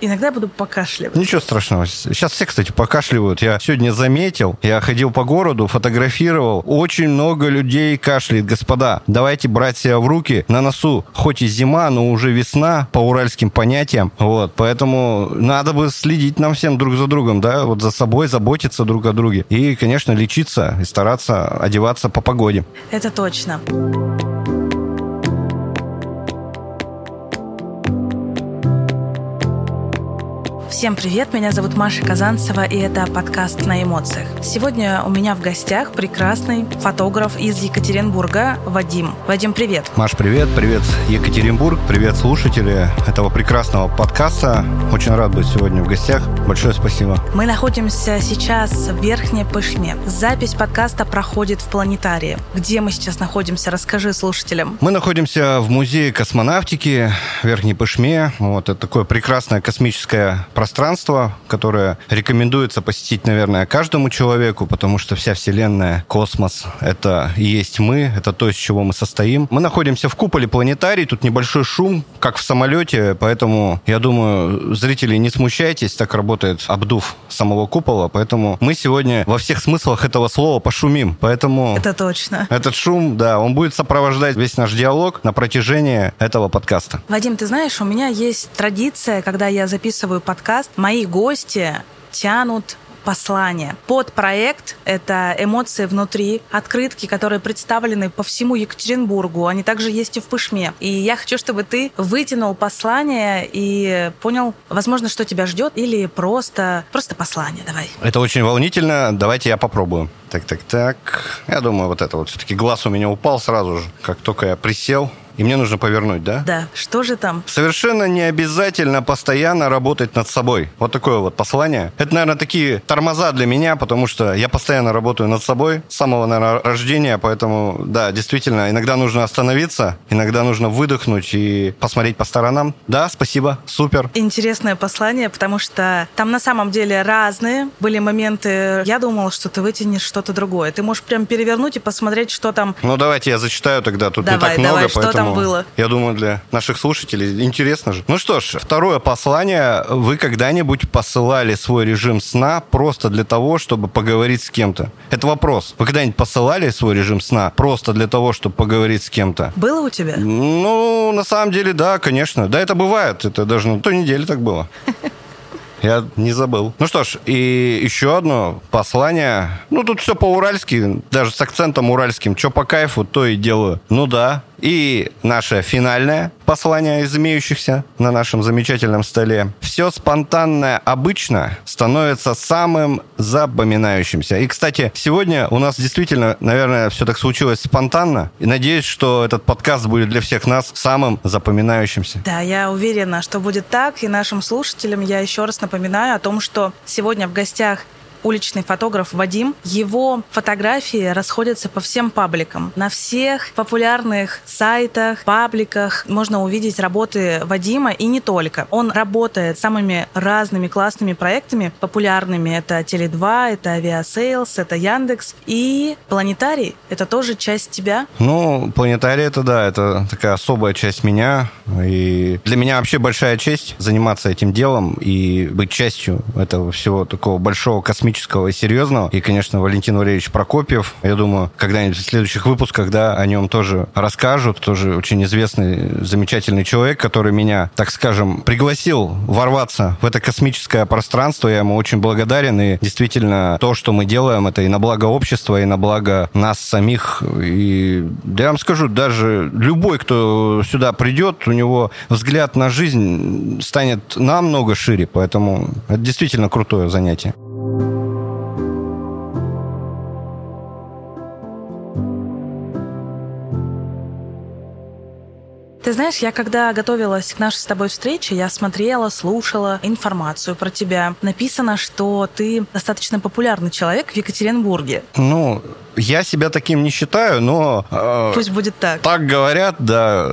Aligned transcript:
Иногда 0.00 0.30
буду 0.30 0.48
покашливать. 0.48 1.16
Ничего 1.16 1.40
страшного. 1.40 1.86
Сейчас 1.86 2.32
все, 2.32 2.46
кстати, 2.46 2.72
покашливают. 2.72 3.42
Я 3.42 3.58
сегодня 3.60 3.92
заметил, 3.92 4.58
я 4.62 4.80
ходил 4.80 5.10
по 5.10 5.24
городу, 5.24 5.66
фотографировал. 5.66 6.62
Очень 6.66 7.08
много 7.08 7.48
людей 7.48 7.96
кашляет, 7.96 8.46
господа. 8.46 9.02
Давайте 9.06 9.48
брать 9.48 9.78
себя 9.78 9.98
в 9.98 10.06
руки. 10.06 10.44
На 10.48 10.60
носу 10.60 11.04
хоть 11.12 11.42
и 11.42 11.46
зима, 11.46 11.88
но 11.90 12.10
уже 12.10 12.30
весна 12.30 12.88
по 12.92 12.98
уральским 12.98 13.50
понятиям. 13.50 14.12
Вот, 14.18 14.52
поэтому 14.54 15.30
надо 15.34 15.72
бы 15.72 15.90
следить 15.90 16.38
нам 16.38 16.54
всем 16.54 16.78
друг 16.78 16.96
за 16.96 17.06
другом, 17.06 17.40
да, 17.40 17.64
вот 17.64 17.80
за 17.80 17.90
собой, 17.90 18.28
заботиться 18.28 18.84
друг 18.84 19.06
о 19.06 19.12
друге. 19.12 19.44
И, 19.48 19.74
конечно, 19.76 20.12
лечиться 20.12 20.76
и 20.80 20.84
стараться 20.84 21.48
одеваться 21.48 22.08
по 22.08 22.20
погоде. 22.20 22.64
Это 22.90 23.10
точно. 23.10 23.60
Всем 30.76 30.94
привет, 30.94 31.32
меня 31.32 31.52
зовут 31.52 31.74
Маша 31.74 32.04
Казанцева, 32.04 32.62
и 32.62 32.76
это 32.76 33.06
подкаст 33.06 33.64
«На 33.64 33.82
эмоциях». 33.82 34.28
Сегодня 34.42 35.02
у 35.06 35.08
меня 35.08 35.34
в 35.34 35.40
гостях 35.40 35.92
прекрасный 35.92 36.66
фотограф 36.82 37.38
из 37.38 37.62
Екатеринбурга 37.62 38.58
Вадим. 38.66 39.14
Вадим, 39.26 39.54
привет. 39.54 39.90
Маш, 39.96 40.10
привет, 40.10 40.50
привет, 40.54 40.82
Екатеринбург, 41.08 41.80
привет, 41.88 42.14
слушатели 42.14 42.90
этого 43.08 43.30
прекрасного 43.30 43.88
подкаста. 43.88 44.66
Очень 44.92 45.14
рад 45.14 45.34
быть 45.34 45.46
сегодня 45.46 45.82
в 45.82 45.88
гостях. 45.88 46.28
Большое 46.46 46.74
спасибо. 46.74 47.24
Мы 47.32 47.46
находимся 47.46 48.20
сейчас 48.20 48.70
в 48.72 49.02
Верхней 49.02 49.46
Пышме. 49.46 49.96
Запись 50.04 50.52
подкаста 50.52 51.06
проходит 51.06 51.62
в 51.62 51.70
планетарии. 51.70 52.36
Где 52.54 52.82
мы 52.82 52.90
сейчас 52.90 53.18
находимся? 53.18 53.70
Расскажи 53.70 54.12
слушателям. 54.12 54.76
Мы 54.82 54.90
находимся 54.90 55.60
в 55.60 55.70
музее 55.70 56.12
космонавтики 56.12 57.10
в 57.42 57.46
Верхней 57.46 57.72
Пышме. 57.72 58.32
Вот 58.38 58.68
это 58.68 58.78
такое 58.78 59.04
прекрасное 59.04 59.62
космическое 59.62 60.46
пространство 60.52 60.65
пространство, 60.66 61.32
которое 61.46 61.96
рекомендуется 62.10 62.82
посетить, 62.82 63.24
наверное, 63.24 63.66
каждому 63.66 64.10
человеку, 64.10 64.66
потому 64.66 64.98
что 64.98 65.14
вся 65.14 65.32
Вселенная, 65.34 66.04
космос— 66.08 66.64
это 66.80 67.30
и 67.36 67.44
есть 67.44 67.78
мы, 67.78 68.12
это 68.16 68.32
то, 68.32 68.48
из 68.48 68.56
чего 68.56 68.82
мы 68.82 68.92
состоим. 68.92 69.46
Мы 69.50 69.60
находимся 69.60 70.08
в 70.08 70.16
куполе 70.16 70.48
планетарий, 70.48 71.06
тут 71.06 71.22
небольшой 71.22 71.62
шум, 71.62 72.04
как 72.18 72.36
в 72.36 72.42
самолете, 72.42 73.14
поэтому, 73.14 73.80
я 73.86 74.00
думаю, 74.00 74.74
зрители, 74.74 75.14
не 75.14 75.30
смущайтесь, 75.30 75.94
так 75.94 76.14
работает 76.14 76.64
обдув 76.66 77.14
самого 77.28 77.68
купола, 77.68 78.08
поэтому 78.08 78.56
мы 78.58 78.74
сегодня 78.74 79.22
во 79.28 79.38
всех 79.38 79.60
смыслах 79.60 80.04
этого 80.04 80.26
слова 80.26 80.58
пошумим, 80.58 81.16
поэтому... 81.20 81.76
Это 81.76 81.92
точно. 81.94 82.48
Этот 82.50 82.74
шум, 82.74 83.16
да, 83.16 83.38
он 83.38 83.54
будет 83.54 83.72
сопровождать 83.72 84.34
весь 84.34 84.56
наш 84.56 84.72
диалог 84.72 85.20
на 85.22 85.32
протяжении 85.32 86.12
этого 86.18 86.48
подкаста. 86.48 87.02
Вадим, 87.08 87.36
ты 87.36 87.46
знаешь, 87.46 87.80
у 87.80 87.84
меня 87.84 88.08
есть 88.08 88.50
традиция, 88.56 89.22
когда 89.22 89.46
я 89.46 89.68
записываю 89.68 90.20
подкаст, 90.20 90.55
подкаст 90.56 90.78
мои 90.78 91.04
гости 91.04 91.74
тянут 92.12 92.78
послание. 93.04 93.76
Под 93.86 94.14
проект— 94.14 94.76
это 94.86 95.36
эмоции 95.38 95.84
внутри, 95.84 96.40
открытки, 96.50 97.04
которые 97.04 97.40
представлены 97.40 98.08
по 98.08 98.22
всему 98.22 98.54
Екатеринбургу. 98.54 99.48
Они 99.48 99.62
также 99.62 99.90
есть 99.90 100.16
и 100.16 100.20
в 100.20 100.24
Пышме. 100.24 100.72
И 100.80 100.88
я 100.88 101.16
хочу, 101.16 101.36
чтобы 101.36 101.62
ты 101.62 101.92
вытянул 101.98 102.54
послание 102.54 103.46
и 103.52 104.10
понял, 104.22 104.54
возможно, 104.70 105.10
что 105.10 105.26
тебя 105.26 105.44
ждет, 105.44 105.74
или 105.76 106.06
просто, 106.06 106.86
просто 106.90 107.14
послание. 107.14 107.62
Давай. 107.66 107.90
Это 108.00 108.18
очень 108.18 108.42
волнительно. 108.42 109.10
Давайте 109.12 109.50
я 109.50 109.58
попробую. 109.58 110.08
Так, 110.30 110.46
так, 110.46 110.62
так. 110.62 111.42
Я 111.48 111.60
думаю, 111.60 111.88
вот 111.88 112.00
это 112.00 112.16
вот 112.16 112.30
все-таки 112.30 112.54
глаз 112.54 112.86
у 112.86 112.90
меня 112.90 113.10
упал 113.10 113.38
сразу 113.40 113.76
же, 113.76 113.84
как 114.00 114.16
только 114.16 114.46
я 114.46 114.56
присел. 114.56 115.10
И 115.36 115.44
мне 115.44 115.56
нужно 115.56 115.78
повернуть, 115.78 116.24
да? 116.24 116.42
Да. 116.46 116.68
Что 116.74 117.02
же 117.02 117.16
там? 117.16 117.42
Совершенно 117.46 118.04
не 118.04 118.22
обязательно 118.22 119.02
постоянно 119.02 119.68
работать 119.68 120.14
над 120.14 120.28
собой. 120.28 120.70
Вот 120.78 120.92
такое 120.92 121.18
вот 121.18 121.36
послание. 121.36 121.92
Это, 121.98 122.14
наверное, 122.14 122.36
такие 122.36 122.80
тормоза 122.86 123.32
для 123.32 123.46
меня, 123.46 123.76
потому 123.76 124.06
что 124.06 124.34
я 124.34 124.48
постоянно 124.48 124.92
работаю 124.92 125.28
над 125.28 125.42
собой 125.42 125.82
с 125.88 125.96
самого, 125.96 126.26
наверное, 126.26 126.62
рождения, 126.62 127.18
поэтому, 127.18 127.82
да, 127.84 128.12
действительно, 128.12 128.70
иногда 128.70 128.96
нужно 128.96 129.24
остановиться, 129.24 129.98
иногда 130.10 130.42
нужно 130.42 130.68
выдохнуть 130.68 131.30
и 131.34 131.74
посмотреть 131.80 132.16
по 132.16 132.24
сторонам. 132.24 132.74
Да, 132.86 133.08
спасибо, 133.08 133.58
супер. 133.66 134.10
Интересное 134.14 134.76
послание, 134.76 135.28
потому 135.28 135.58
что 135.58 136.08
там 136.16 136.30
на 136.30 136.40
самом 136.40 136.70
деле 136.70 137.02
разные 137.02 137.68
были 137.80 137.98
моменты. 137.98 138.82
Я 138.86 138.98
думала, 138.98 139.30
что 139.30 139.48
ты 139.48 139.60
вытянешь 139.60 140.02
что-то 140.02 140.32
другое. 140.32 140.72
Ты 140.72 140.82
можешь 140.82 141.02
прям 141.02 141.26
перевернуть 141.26 141.76
и 141.76 141.80
посмотреть, 141.80 142.30
что 142.30 142.52
там. 142.52 142.74
Ну, 142.82 142.96
давайте 142.96 143.30
я 143.30 143.38
зачитаю 143.38 143.82
тогда. 143.82 144.10
Тут 144.10 144.24
давай, 144.24 144.38
не 144.38 144.40
так 144.40 144.56
давай, 144.56 144.82
много, 144.82 144.92
поэтому 144.94 145.25
там 145.25 145.25
было. 145.34 145.64
Я 145.76 145.88
думаю, 145.88 146.14
для 146.14 146.42
наших 146.52 146.78
слушателей 146.78 147.44
интересно 147.44 147.92
же. 147.92 148.04
Ну 148.08 148.18
что 148.18 148.40
ж, 148.40 148.56
второе 148.60 148.98
послание. 148.98 149.84
Вы 149.88 150.16
когда-нибудь 150.16 150.90
посылали 150.90 151.54
свой 151.54 151.84
режим 151.84 152.20
сна 152.20 152.62
просто 152.70 153.08
для 153.08 153.24
того, 153.24 153.58
чтобы 153.58 153.88
поговорить 153.88 154.42
с 154.42 154.50
кем-то? 154.50 154.90
Это 155.10 155.26
вопрос. 155.26 155.74
Вы 155.78 155.86
когда-нибудь 155.86 156.16
посылали 156.16 156.70
свой 156.70 156.94
режим 156.94 157.20
сна 157.20 157.52
просто 157.54 157.92
для 157.92 158.06
того, 158.06 158.32
чтобы 158.32 158.54
поговорить 158.54 159.02
с 159.02 159.10
кем-то? 159.10 159.52
Было 159.56 159.86
у 159.86 159.90
тебя? 159.90 160.14
Ну, 160.16 161.12
на 161.12 161.24
самом 161.24 161.52
деле, 161.52 161.72
да, 161.72 161.98
конечно. 161.98 162.48
Да, 162.48 162.60
это 162.60 162.74
бывает. 162.74 163.24
Это 163.24 163.44
даже 163.44 163.68
на 163.68 163.80
той 163.80 163.96
неделе 163.96 164.26
так 164.26 164.40
было. 164.40 164.68
Я 165.82 166.04
не 166.16 166.32
забыл. 166.32 166.72
Ну 166.78 166.86
что 166.86 167.04
ж, 167.04 167.18
и 167.26 167.80
еще 167.82 168.16
одно 168.16 168.60
послание. 168.70 169.60
Ну, 169.70 169.84
тут 169.84 170.00
все 170.00 170.14
по-уральски, 170.14 171.02
даже 171.10 171.30
с 171.30 171.40
акцентом 171.40 171.90
уральским. 171.90 172.36
Что 172.36 172.50
по 172.50 172.64
кайфу, 172.64 173.04
то 173.04 173.26
и 173.26 173.36
делаю. 173.36 173.80
Ну 173.88 174.06
да, 174.06 174.42
и 174.58 175.10
наше 175.22 175.62
финальное 175.62 176.32
послание 176.44 177.02
из 177.02 177.16
имеющихся 177.16 177.84
на 177.98 178.10
нашем 178.10 178.42
замечательном 178.42 179.02
столе. 179.02 179.52
Все 179.60 179.90
спонтанное 179.90 180.78
обычно 180.84 181.58
становится 181.64 182.34
самым 182.34 183.02
запоминающимся. 183.16 184.38
И, 184.38 184.46
кстати, 184.46 184.92
сегодня 184.94 185.48
у 185.48 185.58
нас 185.58 185.78
действительно, 185.78 186.36
наверное, 186.40 186.88
все 186.90 187.04
так 187.04 187.18
случилось 187.18 187.60
спонтанно. 187.60 188.30
И 188.38 188.46
надеюсь, 188.46 188.84
что 188.84 189.24
этот 189.24 189.42
подкаст 189.42 189.86
будет 189.86 190.08
для 190.08 190.20
всех 190.20 190.46
нас 190.46 190.70
самым 190.74 191.18
запоминающимся. 191.24 192.20
Да, 192.24 192.40
я 192.40 192.70
уверена, 192.70 193.22
что 193.22 193.40
будет 193.40 193.68
так. 193.68 194.02
И 194.02 194.08
нашим 194.08 194.42
слушателям 194.42 195.00
я 195.00 195.20
еще 195.20 195.44
раз 195.44 195.60
напоминаю 195.60 196.14
о 196.14 196.18
том, 196.18 196.40
что 196.40 196.72
сегодня 196.84 197.28
в 197.28 197.32
гостях 197.32 197.80
уличный 198.22 198.62
фотограф 198.62 199.12
Вадим. 199.12 199.54
Его 199.64 200.22
фотографии 200.30 201.06
расходятся 201.06 201.68
по 201.68 201.80
всем 201.80 202.10
пабликам. 202.10 202.72
На 202.76 202.88
всех 202.88 203.50
популярных 203.54 204.40
сайтах, 204.44 205.24
пабликах 205.24 206.06
можно 206.08 206.42
увидеть 206.42 206.78
работы 206.80 207.42
Вадима 207.44 207.92
и 207.92 208.06
не 208.06 208.20
только. 208.20 208.66
Он 208.70 208.90
работает 208.90 209.58
с 209.58 209.60
самыми 209.60 210.06
разными 210.14 210.68
классными 210.68 211.12
проектами, 211.12 211.72
популярными. 211.80 212.50
Это 212.50 212.80
Теле2, 212.80 213.52
это 213.54 213.70
Авиасейлс, 213.70 214.58
это 214.58 214.76
Яндекс. 214.76 215.34
И 215.46 215.96
Планетарий— 216.08 216.76
это 216.88 217.06
тоже 217.06 217.34
часть 217.34 217.70
тебя? 217.70 218.06
Ну, 218.18 218.72
Планетарий— 218.74 219.24
это 219.26 219.42
да, 219.42 219.66
это 219.66 220.06
такая 220.10 220.34
особая 220.34 220.72
часть 220.74 221.04
меня. 221.04 221.50
И 221.84 222.40
для 222.44 222.56
меня 222.56 222.78
вообще 222.78 222.98
большая 222.98 223.36
честь 223.36 223.74
заниматься 223.78 224.30
этим 224.30 224.52
делом 224.52 224.94
и 225.00 225.48
быть 225.48 225.70
частью 225.70 226.20
этого 226.36 226.72
всего 226.72 227.04
такого 227.04 227.38
большого 227.38 227.82
космического 227.82 228.05
технического 228.06 228.48
и 228.48 228.52
серьезного. 228.52 229.08
И, 229.08 229.20
конечно, 229.20 229.60
Валентин 229.60 229.96
Валерьевич 229.96 230.30
Прокопьев. 230.30 230.94
Я 231.02 231.16
думаю, 231.16 231.50
когда-нибудь 231.56 231.96
в 231.96 232.04
следующих 232.04 232.46
выпусках, 232.46 232.90
да, 232.90 233.14
о 233.16 233.26
нем 233.26 233.48
тоже 233.48 233.88
расскажут. 233.94 234.60
Тоже 234.60 234.96
очень 234.96 235.22
известный, 235.24 236.04
замечательный 236.04 236.64
человек, 236.64 237.00
который 237.00 237.32
меня, 237.32 237.70
так 237.74 237.90
скажем, 237.90 238.42
пригласил 238.42 239.08
ворваться 239.26 239.96
в 240.00 240.06
это 240.06 240.20
космическое 240.20 240.86
пространство. 240.86 241.48
Я 241.48 241.58
ему 241.58 241.74
очень 241.74 241.98
благодарен. 241.98 242.60
И 242.60 242.78
действительно, 242.80 243.58
то, 243.60 243.74
что 243.74 243.92
мы 243.92 244.04
делаем, 244.04 244.46
это 244.46 244.62
и 244.62 244.68
на 244.68 244.78
благо 244.78 245.06
общества, 245.06 245.60
и 245.60 245.64
на 245.64 245.76
благо 245.76 246.30
нас 246.32 246.60
самих. 246.60 247.22
И 247.42 248.06
да 248.22 248.44
я 248.44 248.48
вам 248.50 248.58
скажу, 248.58 248.88
даже 248.88 249.50
любой, 249.52 249.98
кто 249.98 250.62
сюда 250.64 250.92
придет, 250.92 251.48
у 251.48 251.52
него 251.52 251.90
взгляд 252.08 252.54
на 252.56 252.70
жизнь 252.70 253.60
станет 253.62 254.16
намного 254.16 254.74
шире. 254.74 255.06
Поэтому 255.06 255.70
это 255.88 255.98
действительно 255.98 256.48
крутое 256.48 256.88
занятие. 256.88 257.34
Ты 265.86 265.92
знаешь, 265.92 266.18
я 266.18 266.32
когда 266.32 266.72
готовилась 266.72 267.32
к 267.32 267.38
нашей 267.38 267.58
с 267.58 267.64
тобой 267.64 267.86
встрече, 267.86 268.34
я 268.34 268.48
смотрела, 268.48 269.08
слушала 269.08 269.78
информацию 269.84 270.56
про 270.56 270.68
тебя. 270.68 271.14
Написано, 271.22 271.76
что 271.76 272.28
ты 272.34 272.64
достаточно 272.72 273.20
популярный 273.20 273.70
человек 273.70 274.08
в 274.08 274.16
Екатеринбурге. 274.16 275.04
Ну, 275.14 275.62
я 275.96 276.22
себя 276.22 276.50
таким 276.50 276.82
не 276.82 276.90
считаю, 276.90 277.40
но... 277.40 277.84
Э, 277.90 278.32
Пусть 278.34 278.50
будет 278.50 278.74
так. 278.78 279.00
Так 279.00 279.26
говорят, 279.26 279.76
да. 279.78 280.26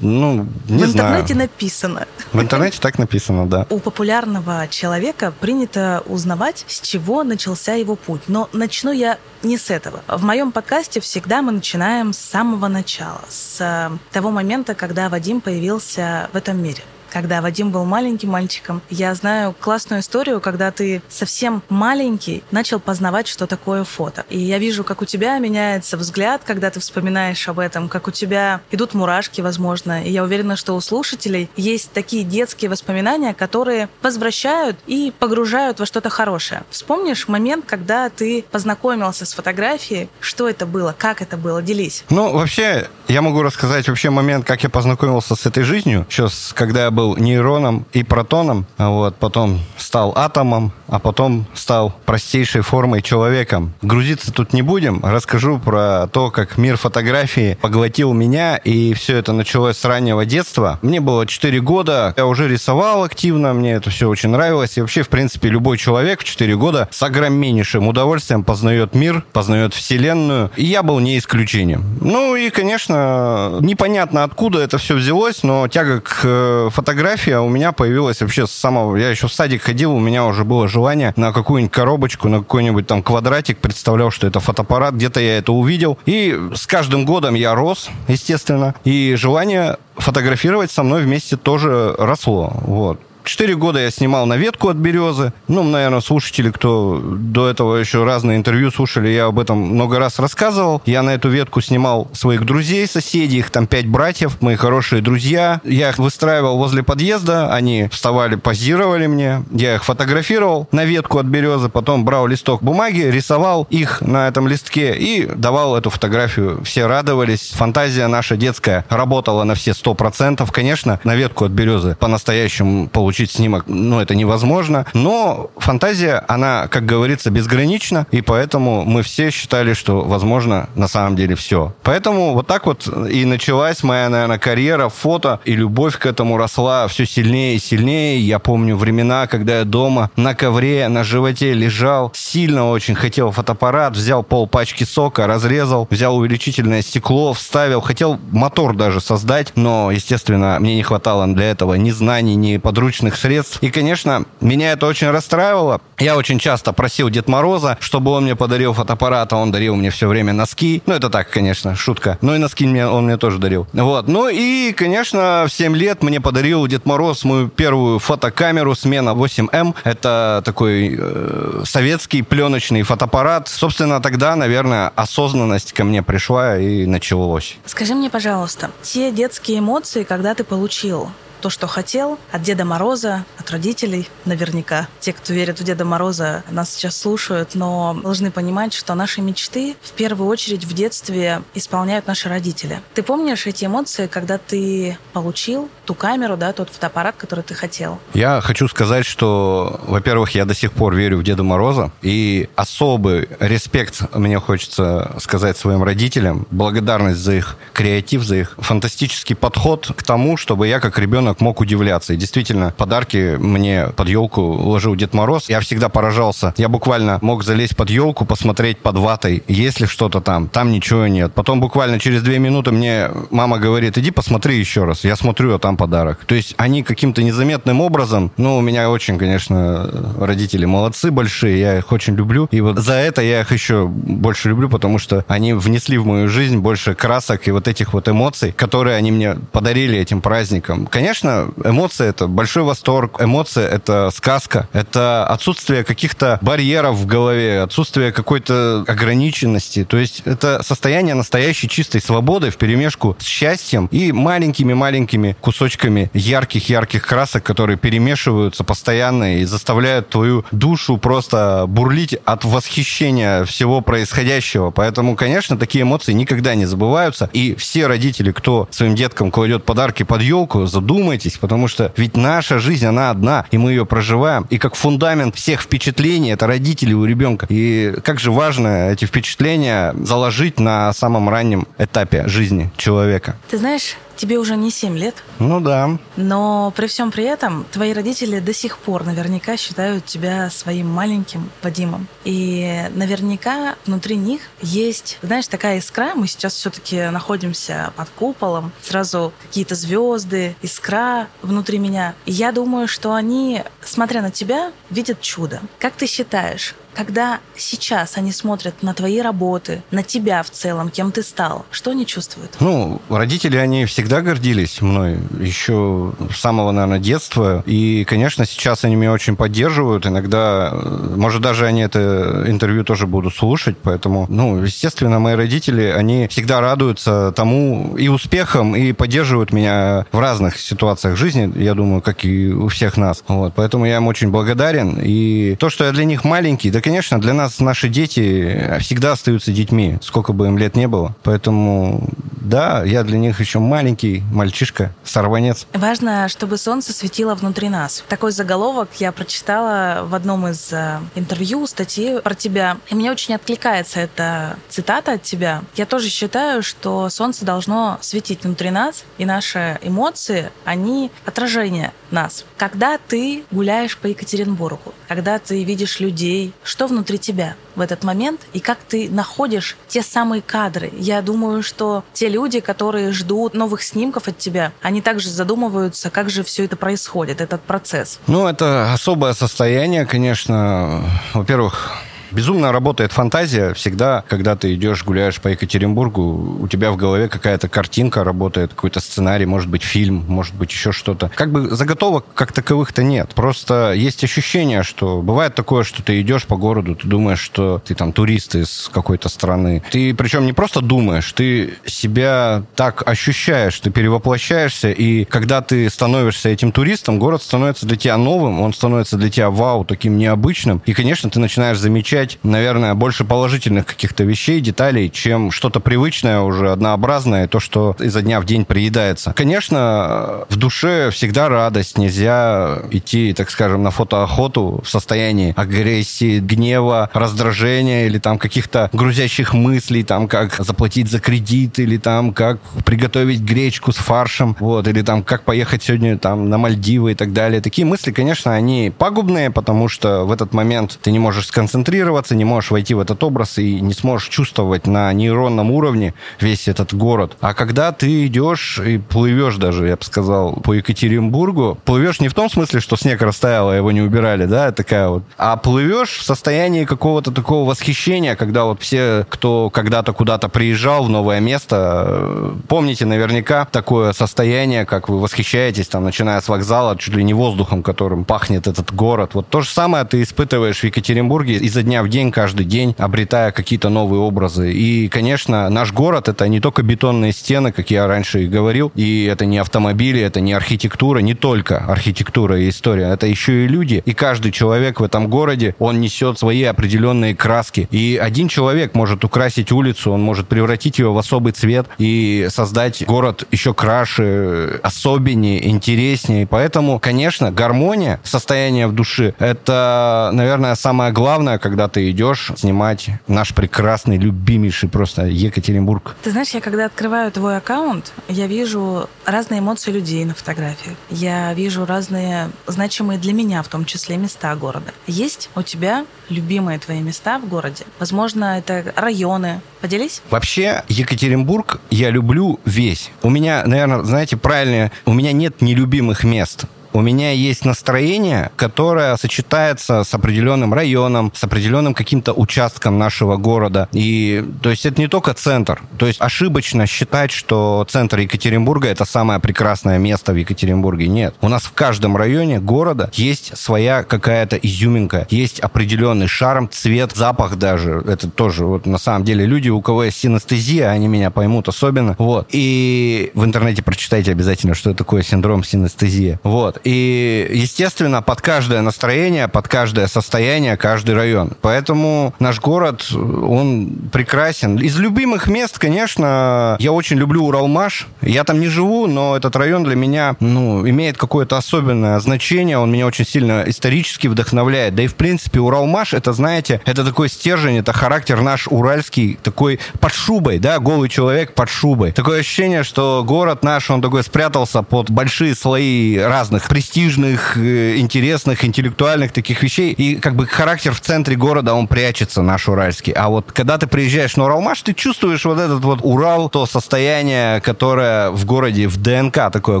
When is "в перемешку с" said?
252.50-253.24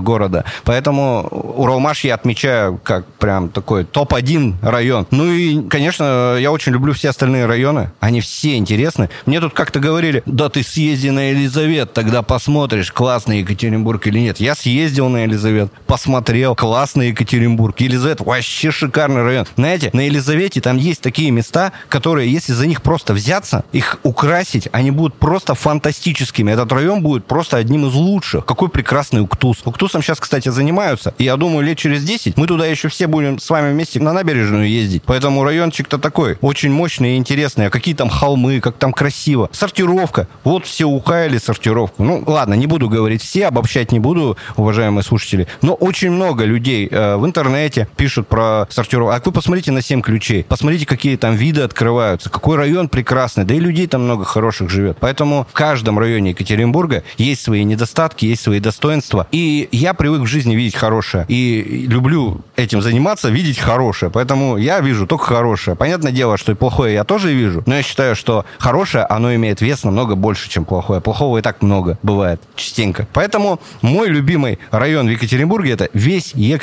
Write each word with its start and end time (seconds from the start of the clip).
города. 0.00 0.46
Поэтому 0.64 1.28
Уралмаш 1.56 2.04
я 2.04 2.14
отмечаю 2.14 2.80
как 2.82 3.04
прям 3.18 3.50
такой 3.50 3.84
топ-1 3.84 4.54
район. 4.62 5.06
Ну 5.10 5.26
и, 5.30 5.68
конечно, 5.68 6.38
я 6.40 6.50
очень 6.50 6.72
люблю 6.72 6.94
все 6.94 7.10
остальные 7.10 7.44
районы. 7.44 7.90
Они 8.00 8.22
все 8.22 8.56
интересны. 8.56 9.10
Мне 9.26 9.40
тут 9.40 9.52
как-то 9.52 9.80
говорили, 9.80 10.22
да 10.24 10.48
ты 10.48 10.62
съезди 10.62 11.10
на 11.10 11.28
Елизавет, 11.28 11.92
тогда 11.92 12.22
посмотришь, 12.22 12.90
классный 12.90 13.40
Екатеринбург 13.40 14.06
или 14.06 14.18
нет. 14.18 14.40
Я 14.40 14.54
съездил 14.54 15.10
на 15.10 15.24
Елизавет, 15.24 15.70
посмотрел, 15.86 16.54
классный 16.76 17.08
Екатеринбург. 17.08 17.80
Елизавет 17.80 18.20
вообще 18.20 18.70
шикарный 18.70 19.22
район. 19.22 19.46
Знаете, 19.56 19.88
на 19.94 20.00
Елизавете 20.00 20.60
там 20.60 20.76
есть 20.76 21.00
такие 21.00 21.30
места, 21.30 21.72
которые, 21.88 22.30
если 22.30 22.52
за 22.52 22.66
них 22.66 22.82
просто 22.82 23.14
взяться, 23.14 23.64
их 23.72 23.98
украсить, 24.02 24.68
они 24.72 24.90
будут 24.90 25.14
просто 25.14 25.54
фантастическими. 25.54 26.52
Этот 26.52 26.70
район 26.72 27.00
будет 27.00 27.24
просто 27.24 27.56
одним 27.56 27.86
из 27.86 27.94
лучших. 27.94 28.44
Какой 28.44 28.68
прекрасный 28.68 29.22
Уктус. 29.22 29.62
Уктусом 29.64 30.02
сейчас, 30.02 30.20
кстати, 30.20 30.50
занимаются. 30.50 31.14
И 31.16 31.24
я 31.24 31.38
думаю, 31.38 31.64
лет 31.64 31.78
через 31.78 32.04
10 32.04 32.36
мы 32.36 32.46
туда 32.46 32.66
еще 32.66 32.88
все 32.88 33.06
будем 33.06 33.38
с 33.38 33.48
вами 33.48 33.72
вместе 33.72 33.98
на 33.98 34.12
набережную 34.12 34.68
ездить. 34.68 35.02
Поэтому 35.06 35.44
райончик-то 35.44 35.96
такой, 35.96 36.36
очень 36.42 36.70
мощный 36.70 37.14
и 37.14 37.16
интересный. 37.16 37.68
А 37.68 37.70
какие 37.70 37.94
там 37.94 38.10
холмы, 38.10 38.60
как 38.60 38.76
там 38.76 38.92
красиво. 38.92 39.48
Сортировка. 39.50 40.28
Вот 40.44 40.66
все 40.66 40.84
ухаяли 40.84 41.38
сортировку. 41.38 42.02
Ну, 42.02 42.22
ладно, 42.26 42.52
не 42.52 42.66
буду 42.66 42.90
говорить 42.90 43.22
все, 43.22 43.46
обобщать 43.46 43.92
не 43.92 43.98
буду, 43.98 44.36
уважаемые 44.56 45.02
слушатели. 45.02 45.48
Но 45.62 45.72
очень 45.72 46.10
много 46.10 46.44
людей 46.44 46.65
э, 46.68 47.16
в 47.16 47.24
интернете 47.26 47.88
пишут 47.96 48.28
про 48.28 48.66
сортировку. 48.70 49.14
А 49.14 49.20
вы 49.24 49.32
посмотрите 49.32 49.72
на 49.72 49.82
7 49.82 50.02
ключей. 50.02 50.44
Посмотрите, 50.44 50.86
какие 50.86 51.16
там 51.16 51.34
виды 51.34 51.62
открываются. 51.62 52.30
Какой 52.30 52.56
район 52.56 52.88
прекрасный. 52.88 53.44
Да 53.44 53.54
и 53.54 53.60
людей 53.60 53.86
там 53.86 54.04
много 54.04 54.24
хороших 54.24 54.70
живет. 54.70 54.98
Поэтому 55.00 55.46
в 55.50 55.52
каждом 55.52 55.98
районе 55.98 56.30
Екатеринбурга 56.30 57.02
есть 57.18 57.42
свои 57.42 57.64
недостатки, 57.64 58.24
есть 58.26 58.42
свои 58.42 58.60
достоинства. 58.60 59.26
И 59.32 59.68
я 59.72 59.94
привык 59.94 60.22
в 60.22 60.26
жизни 60.26 60.54
видеть 60.54 60.76
хорошее. 60.76 61.24
И 61.28 61.86
люблю 61.88 62.42
этим 62.56 62.82
заниматься, 62.82 63.28
видеть 63.28 63.58
хорошее. 63.58 64.10
Поэтому 64.12 64.56
я 64.56 64.80
вижу 64.80 65.06
только 65.06 65.24
хорошее. 65.24 65.76
Понятное 65.76 66.12
дело, 66.12 66.36
что 66.36 66.52
и 66.52 66.54
плохое 66.54 66.94
я 66.94 67.04
тоже 67.04 67.32
вижу. 67.32 67.62
Но 67.66 67.76
я 67.76 67.82
считаю, 67.82 68.16
что 68.16 68.44
хорошее, 68.58 69.04
оно 69.04 69.34
имеет 69.34 69.60
вес 69.60 69.84
намного 69.84 70.14
больше, 70.14 70.48
чем 70.48 70.64
плохое. 70.64 71.00
Плохого 71.00 71.38
и 71.38 71.42
так 71.42 71.62
много 71.62 71.98
бывает 72.02 72.40
частенько. 72.54 73.06
Поэтому 73.12 73.60
мой 73.82 74.08
любимый 74.08 74.58
район 74.70 75.06
в 75.06 75.10
Екатеринбурге 75.10 75.72
это 75.72 75.88
весь 75.92 76.32
Екатеринбург. 76.34 76.55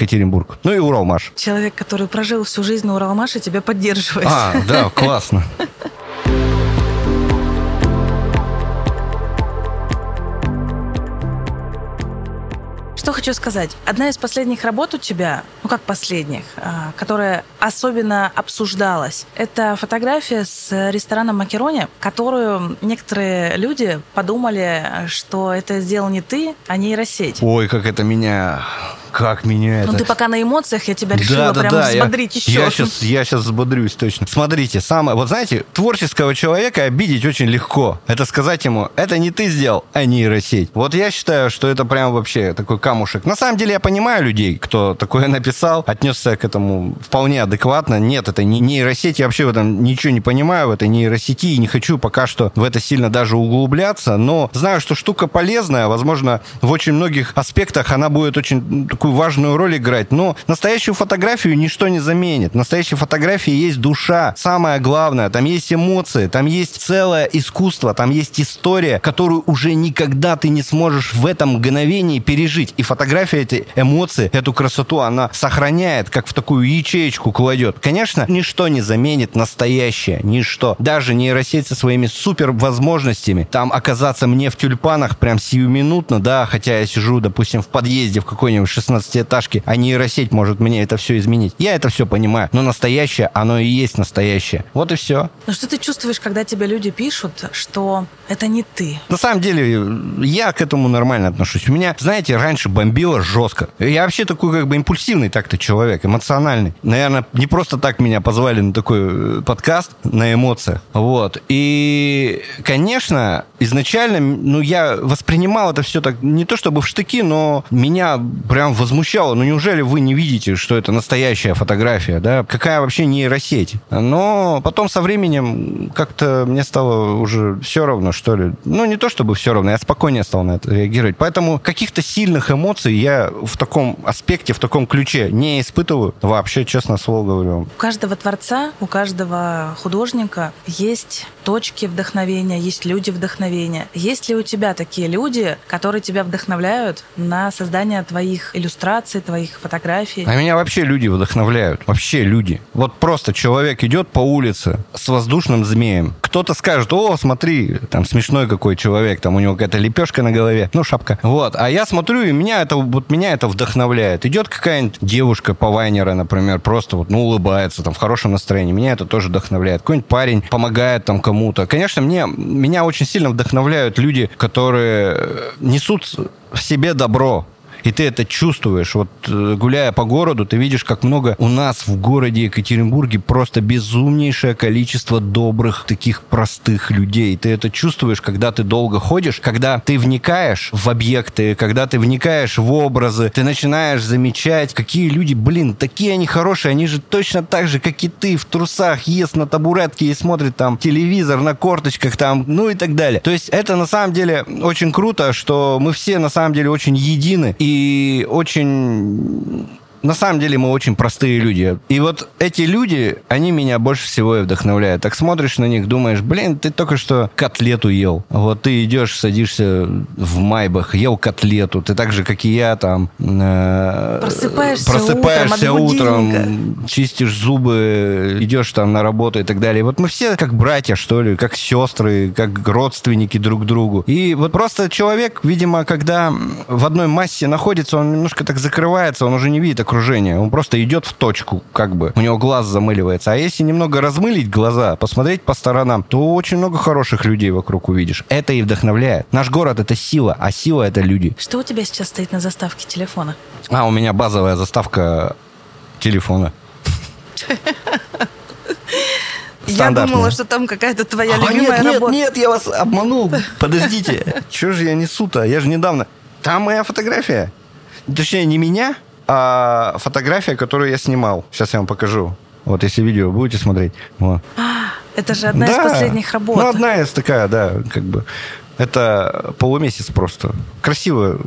Ну 0.64 0.74
и 0.74 0.78
Уралмаш. 0.78 1.34
Человек, 1.36 1.76
который 1.76 2.08
прожил 2.08 2.44
всю 2.44 2.64
жизнь 2.64 2.88
на 2.88 2.96
Уралмаше, 2.96 3.40
тебя 3.40 3.62
поддерживает. 3.62 4.28
А, 4.30 4.54
да, 4.68 4.90
классно. 4.96 5.44
Что 13.04 13.12
хочу 13.12 13.34
сказать. 13.34 13.76
Одна 13.86 14.08
из 14.08 14.18
последних 14.18 14.64
работ 14.64 14.94
у 14.94 14.98
тебя, 14.98 15.44
ну 15.62 15.68
как 15.68 15.82
последних, 15.82 16.46
а, 16.56 16.94
которая 16.96 17.44
особенно 17.60 18.32
обсуждалась, 18.34 19.26
это 19.36 19.76
фотография 19.76 20.46
с 20.46 20.90
рестораном 20.90 21.36
Макерони, 21.36 21.90
которую 22.00 22.78
некоторые 22.80 23.58
люди 23.58 24.00
подумали, 24.14 25.06
что 25.08 25.52
это 25.52 25.82
сделал 25.82 26.08
не 26.08 26.22
ты, 26.22 26.56
а 26.68 26.78
нейросеть. 26.78 27.40
Ой, 27.42 27.68
как 27.68 27.86
это 27.86 28.04
меня 28.04 28.64
как 29.14 29.46
меня 29.46 29.84
это... 29.84 29.92
Ну, 29.92 29.98
ты 29.98 30.06
пока 30.06 30.28
на 30.28 30.42
эмоциях, 30.42 30.84
я 30.86 30.96
тебя 30.96 31.16
решила 31.16 31.54
да, 31.54 31.62
прям 31.62 31.72
да, 31.72 31.90
взбодрить 31.90 32.36
я, 32.36 32.40
еще. 32.40 32.60
Я 32.64 32.72
сейчас, 32.72 33.04
я 33.04 33.24
сейчас 33.24 33.42
взбодрюсь 33.42 33.94
точно. 33.94 34.26
Смотрите, 34.28 34.82
самое... 34.82 35.16
Вот 35.16 35.28
знаете, 35.28 35.66
творческого 35.72 36.34
человека 36.34 36.84
обидеть 36.84 37.24
очень 37.24 37.46
легко. 37.46 38.00
Это 38.08 38.26
сказать 38.26 38.66
ему, 38.66 38.90
это 38.96 39.20
не 39.20 39.30
ты 39.30 39.50
сделал, 39.50 39.86
а 39.94 40.06
нейросеть. 40.06 40.72
Вот 40.74 40.96
я 40.96 41.12
считаю, 41.12 41.52
что 41.52 41.68
это 41.68 41.86
прям 41.86 42.12
вообще 42.12 42.54
такой 42.54 42.80
камушек. 42.80 43.26
На 43.26 43.36
самом 43.36 43.58
деле 43.58 43.74
я 43.74 43.80
понимаю 43.80 44.24
людей, 44.24 44.58
кто 44.58 44.96
такое 44.96 45.28
написал, 45.28 45.84
отнесся 45.86 46.36
к 46.36 46.44
этому 46.44 46.96
вполне 47.00 47.44
адекватно. 47.44 48.00
Нет, 48.00 48.28
это 48.28 48.44
не 48.44 48.60
нейросеть. 48.60 49.20
Я 49.20 49.26
вообще 49.28 49.46
в 49.46 49.50
этом 49.50 49.84
ничего 49.84 50.12
не 50.12 50.22
понимаю, 50.22 50.70
в 50.70 50.72
этой 50.72 50.88
нейросети, 50.88 51.48
и 51.48 51.58
не 51.60 51.68
хочу 51.68 52.00
пока 52.00 52.26
что 52.26 52.52
в 52.56 52.64
это 52.64 52.80
сильно 52.80 53.12
даже 53.12 53.38
углубляться. 53.38 54.18
Но 54.18 54.50
знаю, 54.54 54.82
что 54.82 54.96
штука 54.96 55.28
полезная. 55.28 55.88
Возможно, 55.88 56.42
в 56.62 56.72
очень 56.72 56.94
многих 56.94 57.34
аспектах 57.36 57.92
она 57.92 58.10
будет 58.10 58.38
очень 58.38 58.90
такую 59.04 59.18
важную 59.18 59.58
роль 59.58 59.76
играть. 59.76 60.14
Но 60.14 60.38
настоящую 60.48 60.96
фотографию 60.96 61.58
ничто 61.58 61.90
не 61.90 62.00
заменит. 62.00 62.54
В 62.54 62.56
настоящей 62.56 62.96
фотографии 62.96 63.52
есть 63.52 63.82
душа. 63.82 64.34
Самое 64.38 64.80
главное, 64.80 65.30
там 65.30 65.44
есть 65.44 65.74
эмоции, 65.74 66.28
там 66.28 66.46
есть 66.46 66.82
целое 66.82 67.26
искусство, 67.26 67.94
там 67.94 68.12
есть 68.12 68.40
история, 68.40 69.00
которую 69.00 69.44
уже 69.46 69.74
никогда 69.74 70.38
ты 70.38 70.48
не 70.48 70.62
сможешь 70.62 71.14
в 71.16 71.26
этом 71.26 71.56
мгновении 71.56 72.20
пережить. 72.20 72.74
И 72.78 72.82
фотография 72.84 73.42
эти 73.42 73.68
эмоции, 73.76 74.30
эту 74.32 74.54
красоту, 74.54 75.00
она 75.00 75.30
сохраняет, 75.34 76.10
как 76.10 76.26
в 76.26 76.34
такую 76.34 76.66
ячеечку 76.74 77.34
кладет. 77.34 77.80
Конечно, 77.82 78.24
ничто 78.30 78.70
не 78.70 78.80
заменит 78.80 79.36
настоящее, 79.36 80.22
ничто. 80.24 80.78
Даже 80.80 81.14
нейросеть 81.14 81.68
со 81.68 81.76
своими 81.76 82.06
супер 82.06 82.54
возможностями, 82.54 83.50
там 83.52 83.74
оказаться 83.74 84.28
мне 84.28 84.50
в 84.50 84.56
тюльпанах 84.56 85.18
прям 85.18 85.40
сиюминутно, 85.40 86.22
да, 86.22 86.46
хотя 86.46 86.80
я 86.80 86.86
сижу, 86.86 87.20
допустим, 87.20 87.62
в 87.62 87.68
подъезде 87.68 88.22
в 88.22 88.26
какой-нибудь 88.26 88.70
16 88.70 88.93
16-этажки, 88.98 89.64
а 89.66 89.76
нейросеть 89.76 90.32
может 90.32 90.60
мне 90.60 90.84
это 90.84 90.98
все 90.98 91.18
изменить. 91.18 91.54
Я 91.58 91.76
это 91.76 91.90
все 91.90 92.06
понимаю. 92.06 92.50
Но 92.52 92.62
настоящее, 92.62 93.30
оно 93.34 93.60
и 93.60 93.66
есть 93.66 93.98
настоящее. 93.98 94.66
Вот 94.74 94.92
и 94.92 94.96
все. 94.96 95.30
Но 95.48 95.54
что 95.54 95.68
ты 95.68 95.78
чувствуешь, 95.78 96.20
когда 96.20 96.44
тебе 96.44 96.68
люди 96.68 96.92
пишут, 96.92 97.46
что 97.52 98.06
это 98.28 98.48
не 98.48 98.64
ты? 98.64 99.00
На 99.10 99.18
самом 99.18 99.42
деле, 99.42 100.26
я 100.26 100.52
к 100.52 100.62
этому 100.62 100.88
нормально 100.88 101.30
отношусь. 101.30 101.68
У 101.70 101.74
меня, 101.74 101.96
знаете, 102.00 102.38
раньше 102.38 102.70
бомбило 102.70 103.22
жестко. 103.22 103.70
Я 103.80 104.04
вообще 104.04 104.26
такой 104.26 104.52
как 104.52 104.68
бы 104.68 104.76
импульсивный 104.76 105.30
так-то 105.30 105.58
человек, 105.58 106.06
эмоциональный. 106.06 106.74
Наверное, 106.84 107.26
не 107.34 107.48
просто 107.48 107.78
так 107.78 108.00
меня 108.00 108.22
позвали 108.22 108.62
на 108.62 108.74
такой 108.74 109.40
э, 109.40 109.42
подкаст 109.42 109.92
на 110.04 110.34
эмоциях. 110.34 110.82
Вот. 110.94 111.42
И, 111.50 112.44
конечно, 112.64 113.46
изначально, 113.60 114.20
ну, 114.20 114.62
я 114.62 114.96
воспринимал 114.96 115.72
это 115.72 115.82
все 115.82 116.02
так, 116.02 116.22
не 116.22 116.46
то 116.46 116.58
чтобы 116.58 116.82
в 116.82 116.88
штыки, 116.88 117.22
но 117.22 117.66
меня 117.72 118.20
прям 118.50 118.74
возмущало. 118.84 119.34
Ну, 119.34 119.44
неужели 119.44 119.82
вы 119.82 120.02
не 120.02 120.14
видите, 120.14 120.56
что 120.56 120.76
это 120.78 120.92
настоящая 120.92 121.54
фотография, 121.54 122.20
да? 122.20 122.44
Какая 122.44 122.82
вообще 122.82 123.06
нейросеть? 123.06 123.76
Но 123.90 124.60
потом 124.62 124.90
со 124.90 125.02
временем 125.02 125.90
как-то 125.96 126.44
мне 126.46 126.64
стало 126.64 127.16
уже 127.16 127.58
все 127.62 127.86
равно, 127.86 128.12
что 128.12 128.36
ли. 128.36 128.52
Ну, 128.66 128.84
не 128.84 128.98
то 128.98 129.08
чтобы 129.08 129.36
все 129.36 129.54
равно, 129.54 129.72
я 129.72 129.78
спокойнее 129.78 130.24
стал 130.24 130.44
на 130.44 130.56
это 130.58 130.70
реагировать. 130.70 131.16
Поэтому 131.18 131.60
каких-то 131.60 132.02
сильных 132.02 132.52
эмоций 132.52 132.94
я 132.94 133.32
в 133.32 133.58
таком 133.58 133.98
аспекте, 134.04 134.52
в 134.52 134.60
таком 134.60 134.86
ключе 134.86 135.32
не 135.32 135.62
испытываю 135.62 136.14
вообще, 136.22 136.66
честно 136.66 136.98
слово 136.98 137.26
говорю. 137.26 137.62
У 137.62 137.78
каждого 137.78 138.18
творца, 138.18 138.74
у 138.82 138.86
каждого 138.86 139.78
художника 139.82 140.52
есть 140.68 141.26
точки 141.44 141.86
вдохновения, 141.86 142.60
есть 142.60 142.86
люди 142.86 143.12
вдохновения. 143.12 143.88
Есть 143.94 144.30
ли 144.30 144.36
у 144.36 144.42
тебя 144.42 144.74
такие 144.74 145.08
люди, 145.08 145.58
которые 145.68 146.02
тебя 146.02 146.24
вдохновляют 146.24 147.04
на 147.18 147.52
создание 147.52 148.04
твоих 148.04 148.56
иллюстраций, 148.56 149.22
твоих 149.22 149.60
фотографий? 149.60 150.24
А 150.26 150.36
меня 150.36 150.56
вообще 150.56 150.84
люди 150.84 151.08
вдохновляют. 151.08 151.82
Вообще 151.86 152.24
люди. 152.24 152.62
Вот 152.74 152.96
просто 152.96 153.34
человек 153.34 153.84
идет 153.84 154.08
по 154.08 154.20
улице 154.20 154.80
с 154.94 155.08
воздушным 155.08 155.66
змеем. 155.66 156.14
Кто-то 156.22 156.54
скажет, 156.54 156.92
о, 156.94 157.16
смотри, 157.18 157.76
там 157.90 158.06
смешной 158.06 158.48
какой 158.48 158.76
человек, 158.76 159.22
там 159.22 159.36
у 159.36 159.40
него 159.40 159.54
какая-то 159.54 159.78
лепешка 159.78 160.24
на 160.24 160.32
голове, 160.32 160.70
ну, 160.74 160.84
шапка. 160.84 161.20
Вот. 161.22 161.56
А 161.56 161.70
я 161.70 161.86
смотрю, 161.86 162.24
и 162.24 162.32
меня 162.32 162.62
это, 162.62 162.78
вот 162.78 163.12
меня 163.12 163.34
это 163.34 163.48
вдохновляет. 163.48 164.26
Идет 164.26 164.50
какая-нибудь 164.50 164.98
девушка 165.02 165.54
по 165.54 165.70
вайнера, 165.70 166.14
например, 166.14 166.60
просто 166.60 166.98
вот, 166.98 167.10
ну, 167.10 167.26
улыбается, 167.26 167.84
там, 167.84 167.94
в 167.94 167.98
хорошем 167.98 168.32
настроении. 168.32 168.72
Меня 168.72 168.94
это 168.94 169.06
тоже 169.06 169.30
вдохновляет. 169.30 169.82
Какой-нибудь 169.82 170.08
парень 170.08 170.42
помогает 170.42 171.06
там 171.06 171.22
кому-то. 171.34 171.66
Конечно, 171.66 172.02
мне, 172.04 172.28
меня 172.28 172.86
очень 172.86 173.08
сильно 173.08 173.30
вдохновляют 173.32 173.98
люди, 173.98 174.30
которые 174.38 175.30
несут 175.60 176.06
в 176.52 176.62
себе 176.62 176.94
добро, 176.94 177.48
и 177.84 177.92
ты 177.92 178.04
это 178.04 178.26
чувствуешь. 178.26 178.96
Вот 178.96 179.10
э, 179.28 179.56
гуляя 179.58 179.92
по 179.92 180.06
городу, 180.06 180.46
ты 180.46 180.58
видишь, 180.58 180.84
как 180.84 181.04
много 181.04 181.36
у 181.38 181.48
нас 181.48 181.88
в 181.88 181.98
городе 182.00 182.44
Екатеринбурге 182.44 183.20
просто 183.20 183.62
безумнейшее 183.62 184.56
количество 184.56 185.20
добрых, 185.20 185.86
таких 185.88 186.22
простых 186.22 186.92
людей. 186.92 187.36
Ты 187.38 187.50
это 187.50 187.70
чувствуешь, 187.70 188.22
когда 188.22 188.52
ты 188.52 188.64
долго 188.64 189.00
ходишь, 189.00 189.40
когда 189.40 189.80
ты 189.80 190.00
вникаешь 190.00 190.70
в 190.72 190.90
объекты, 190.90 191.56
когда 191.56 191.88
ты 191.88 192.00
вникаешь 192.00 192.58
в 192.58 192.72
образы, 192.72 193.30
ты 193.34 193.44
начинаешь 193.44 194.04
замечать, 194.04 194.74
какие 194.74 195.10
люди, 195.10 195.34
блин, 195.34 195.76
такие 195.76 196.14
они 196.14 196.26
хорошие, 196.26 196.72
они 196.72 196.88
же 196.88 197.00
точно 197.00 197.44
так 197.44 197.68
же, 197.68 197.80
как 197.80 198.04
и 198.04 198.08
ты, 198.08 198.38
в 198.38 198.46
трусах, 198.46 199.04
ест 199.04 199.36
на 199.36 199.48
табуретке 199.48 200.06
и 200.06 200.14
смотрит 200.14 200.56
там 200.56 200.78
телевизор 200.78 201.42
на 201.42 201.56
корточках 201.56 202.18
там, 202.18 202.46
ну 202.48 202.70
и 202.70 202.76
так 202.76 202.96
далее. 202.96 203.20
То 203.20 203.32
есть 203.32 203.50
это 203.50 203.76
на 203.76 203.86
самом 203.86 204.14
деле 204.14 204.44
очень 204.62 204.92
круто, 204.92 205.34
что 205.34 205.78
мы 205.82 205.92
все 205.92 206.20
на 206.20 206.30
самом 206.30 206.54
деле 206.54 206.70
очень 206.70 206.96
едины, 206.96 207.56
и 207.60 207.73
очень 208.30 209.68
на 210.04 210.14
самом 210.14 210.40
деле 210.40 210.58
мы 210.58 210.70
очень 210.70 210.96
простые 210.96 211.40
люди. 211.40 211.78
И 211.88 212.00
вот 212.02 212.30
эти 212.38 212.64
люди, 212.64 213.18
они 213.30 213.52
меня 213.52 213.80
больше 213.80 214.06
всего 214.06 214.38
и 214.38 214.42
вдохновляют. 214.42 215.02
Так 215.02 215.16
смотришь 215.16 215.58
на 215.58 215.66
них, 215.66 215.88
думаешь, 215.88 216.20
блин, 216.20 216.60
ты 216.60 216.72
только 216.72 216.98
что 216.98 217.32
котлету 217.36 217.88
ел. 217.88 218.26
Вот 218.30 218.62
ты 218.62 218.84
идешь, 218.84 219.18
садишься 219.18 219.88
в 220.18 220.40
майбах, 220.40 220.94
ел 220.96 221.18
котлету. 221.18 221.82
Ты 221.82 221.96
так 221.96 222.12
же, 222.12 222.26
как 222.26 222.44
и 222.44 222.54
я, 222.54 222.76
там... 222.76 223.10
Э, 223.20 224.20
просыпаешься, 224.22 224.92
просыпаешься 224.92 225.72
утром, 225.72 226.30
утром 226.30 226.86
чистишь 226.86 227.36
зубы, 227.38 228.38
идешь 228.42 228.72
там 228.74 228.92
на 228.92 229.04
работу 229.04 229.40
и 229.40 229.44
так 229.44 229.62
далее. 229.62 229.86
Вот 229.86 230.00
мы 230.00 230.10
все 230.10 230.36
как 230.36 230.54
братья, 230.54 230.96
что 230.96 231.22
ли, 231.22 231.38
как 231.38 231.56
сестры, 231.56 232.34
как 232.36 232.68
родственники 232.68 233.38
друг 233.38 233.66
другу. 233.66 234.04
И 234.06 234.36
вот 234.36 234.52
просто 234.52 234.90
человек, 234.90 235.40
видимо, 235.44 235.86
когда 235.86 236.34
в 236.68 236.86
одной 236.86 237.08
массе 237.08 237.48
находится, 237.48 237.98
он 237.98 238.12
немножко 238.12 238.44
так 238.44 238.60
закрывается, 238.60 239.26
он 239.26 239.34
уже 239.34 239.50
не 239.50 239.62
видит 239.62 239.80
окружения. 239.94 240.40
Он 240.40 240.50
просто 240.50 240.84
идет 240.84 241.06
в 241.06 241.14
точку, 241.14 241.64
как 241.72 241.96
бы. 241.96 242.14
У 242.16 242.22
него 242.22 242.40
глаз 242.40 242.66
замыливается. 242.66 243.32
А 243.32 243.36
если 243.36 243.62
немного 243.64 244.02
размылить 244.02 244.50
глаза, 244.50 244.96
посмотреть 244.96 245.44
по 245.44 245.54
сторонам, 245.54 246.02
то 246.02 246.34
очень 246.34 246.58
много 246.58 246.80
хороших 246.80 247.26
людей 247.26 247.52
вокруг 247.52 247.90
увидишь. 247.90 248.26
Это 248.30 248.54
и 248.54 248.64
вдохновляет. 248.64 249.32
Наш 249.32 249.52
город— 249.52 249.80
это 249.82 249.96
сила, 249.96 250.36
а 250.40 250.52
сила— 250.52 250.84
это 250.88 251.02
люди. 251.02 251.36
Что 251.38 251.60
у 251.60 251.64
тебя 251.64 251.86
сейчас 251.86 252.08
стоит 252.08 252.32
на 252.32 252.40
заставке 252.40 252.88
телефона? 252.88 253.36
А, 253.70 253.86
у 253.86 253.92
меня 253.92 254.14
базовая 254.14 254.56
заставка 254.56 255.36
телефона. 256.00 256.52
Я 259.68 259.92
думала, 259.92 260.32
что 260.32 260.44
там 260.44 260.66
какая-то 260.66 261.06
твоя 261.06 261.36
а, 261.36 261.38
любимая 261.38 261.84
нет, 261.84 261.94
работа. 261.94 262.12
Нет, 262.12 262.30
нет, 262.30 262.38
я 262.38 262.50
вас 262.50 262.68
обманул. 262.68 263.32
Подождите. 263.60 264.44
Чего 264.50 264.72
же 264.72 264.86
я 264.86 264.96
несу-то? 264.96 265.44
Я 265.44 265.60
же 265.60 265.68
недавно... 265.68 266.08
Там 266.42 266.64
моя 266.64 266.84
фотография. 266.84 267.54
Точнее, 268.14 268.44
не 268.44 268.58
меня, 268.58 268.98
а 269.36 269.98
фотография, 269.98 270.56
которую 270.56 270.92
я 270.92 270.98
снимал. 270.98 271.44
Сейчас 271.52 271.74
я 271.74 271.80
вам 271.80 271.88
покажу. 271.88 272.36
Вот, 272.66 272.84
если 272.84 273.02
видео 273.02 273.32
будете 273.32 273.58
смотреть. 273.58 273.94
Вот. 274.20 274.42
Это 275.16 275.34
же 275.34 275.48
одна 275.48 275.66
да. 275.66 275.72
из 275.72 275.92
последних 275.92 276.32
работ. 276.34 276.58
Ну, 276.58 276.68
одна 276.68 277.02
из 277.02 277.10
такая, 277.10 277.48
да, 277.48 277.74
как 277.90 278.04
бы. 278.04 278.26
Это 278.78 279.54
полумесяц 279.60 280.08
просто. 280.08 280.52
Красивый, 280.82 281.38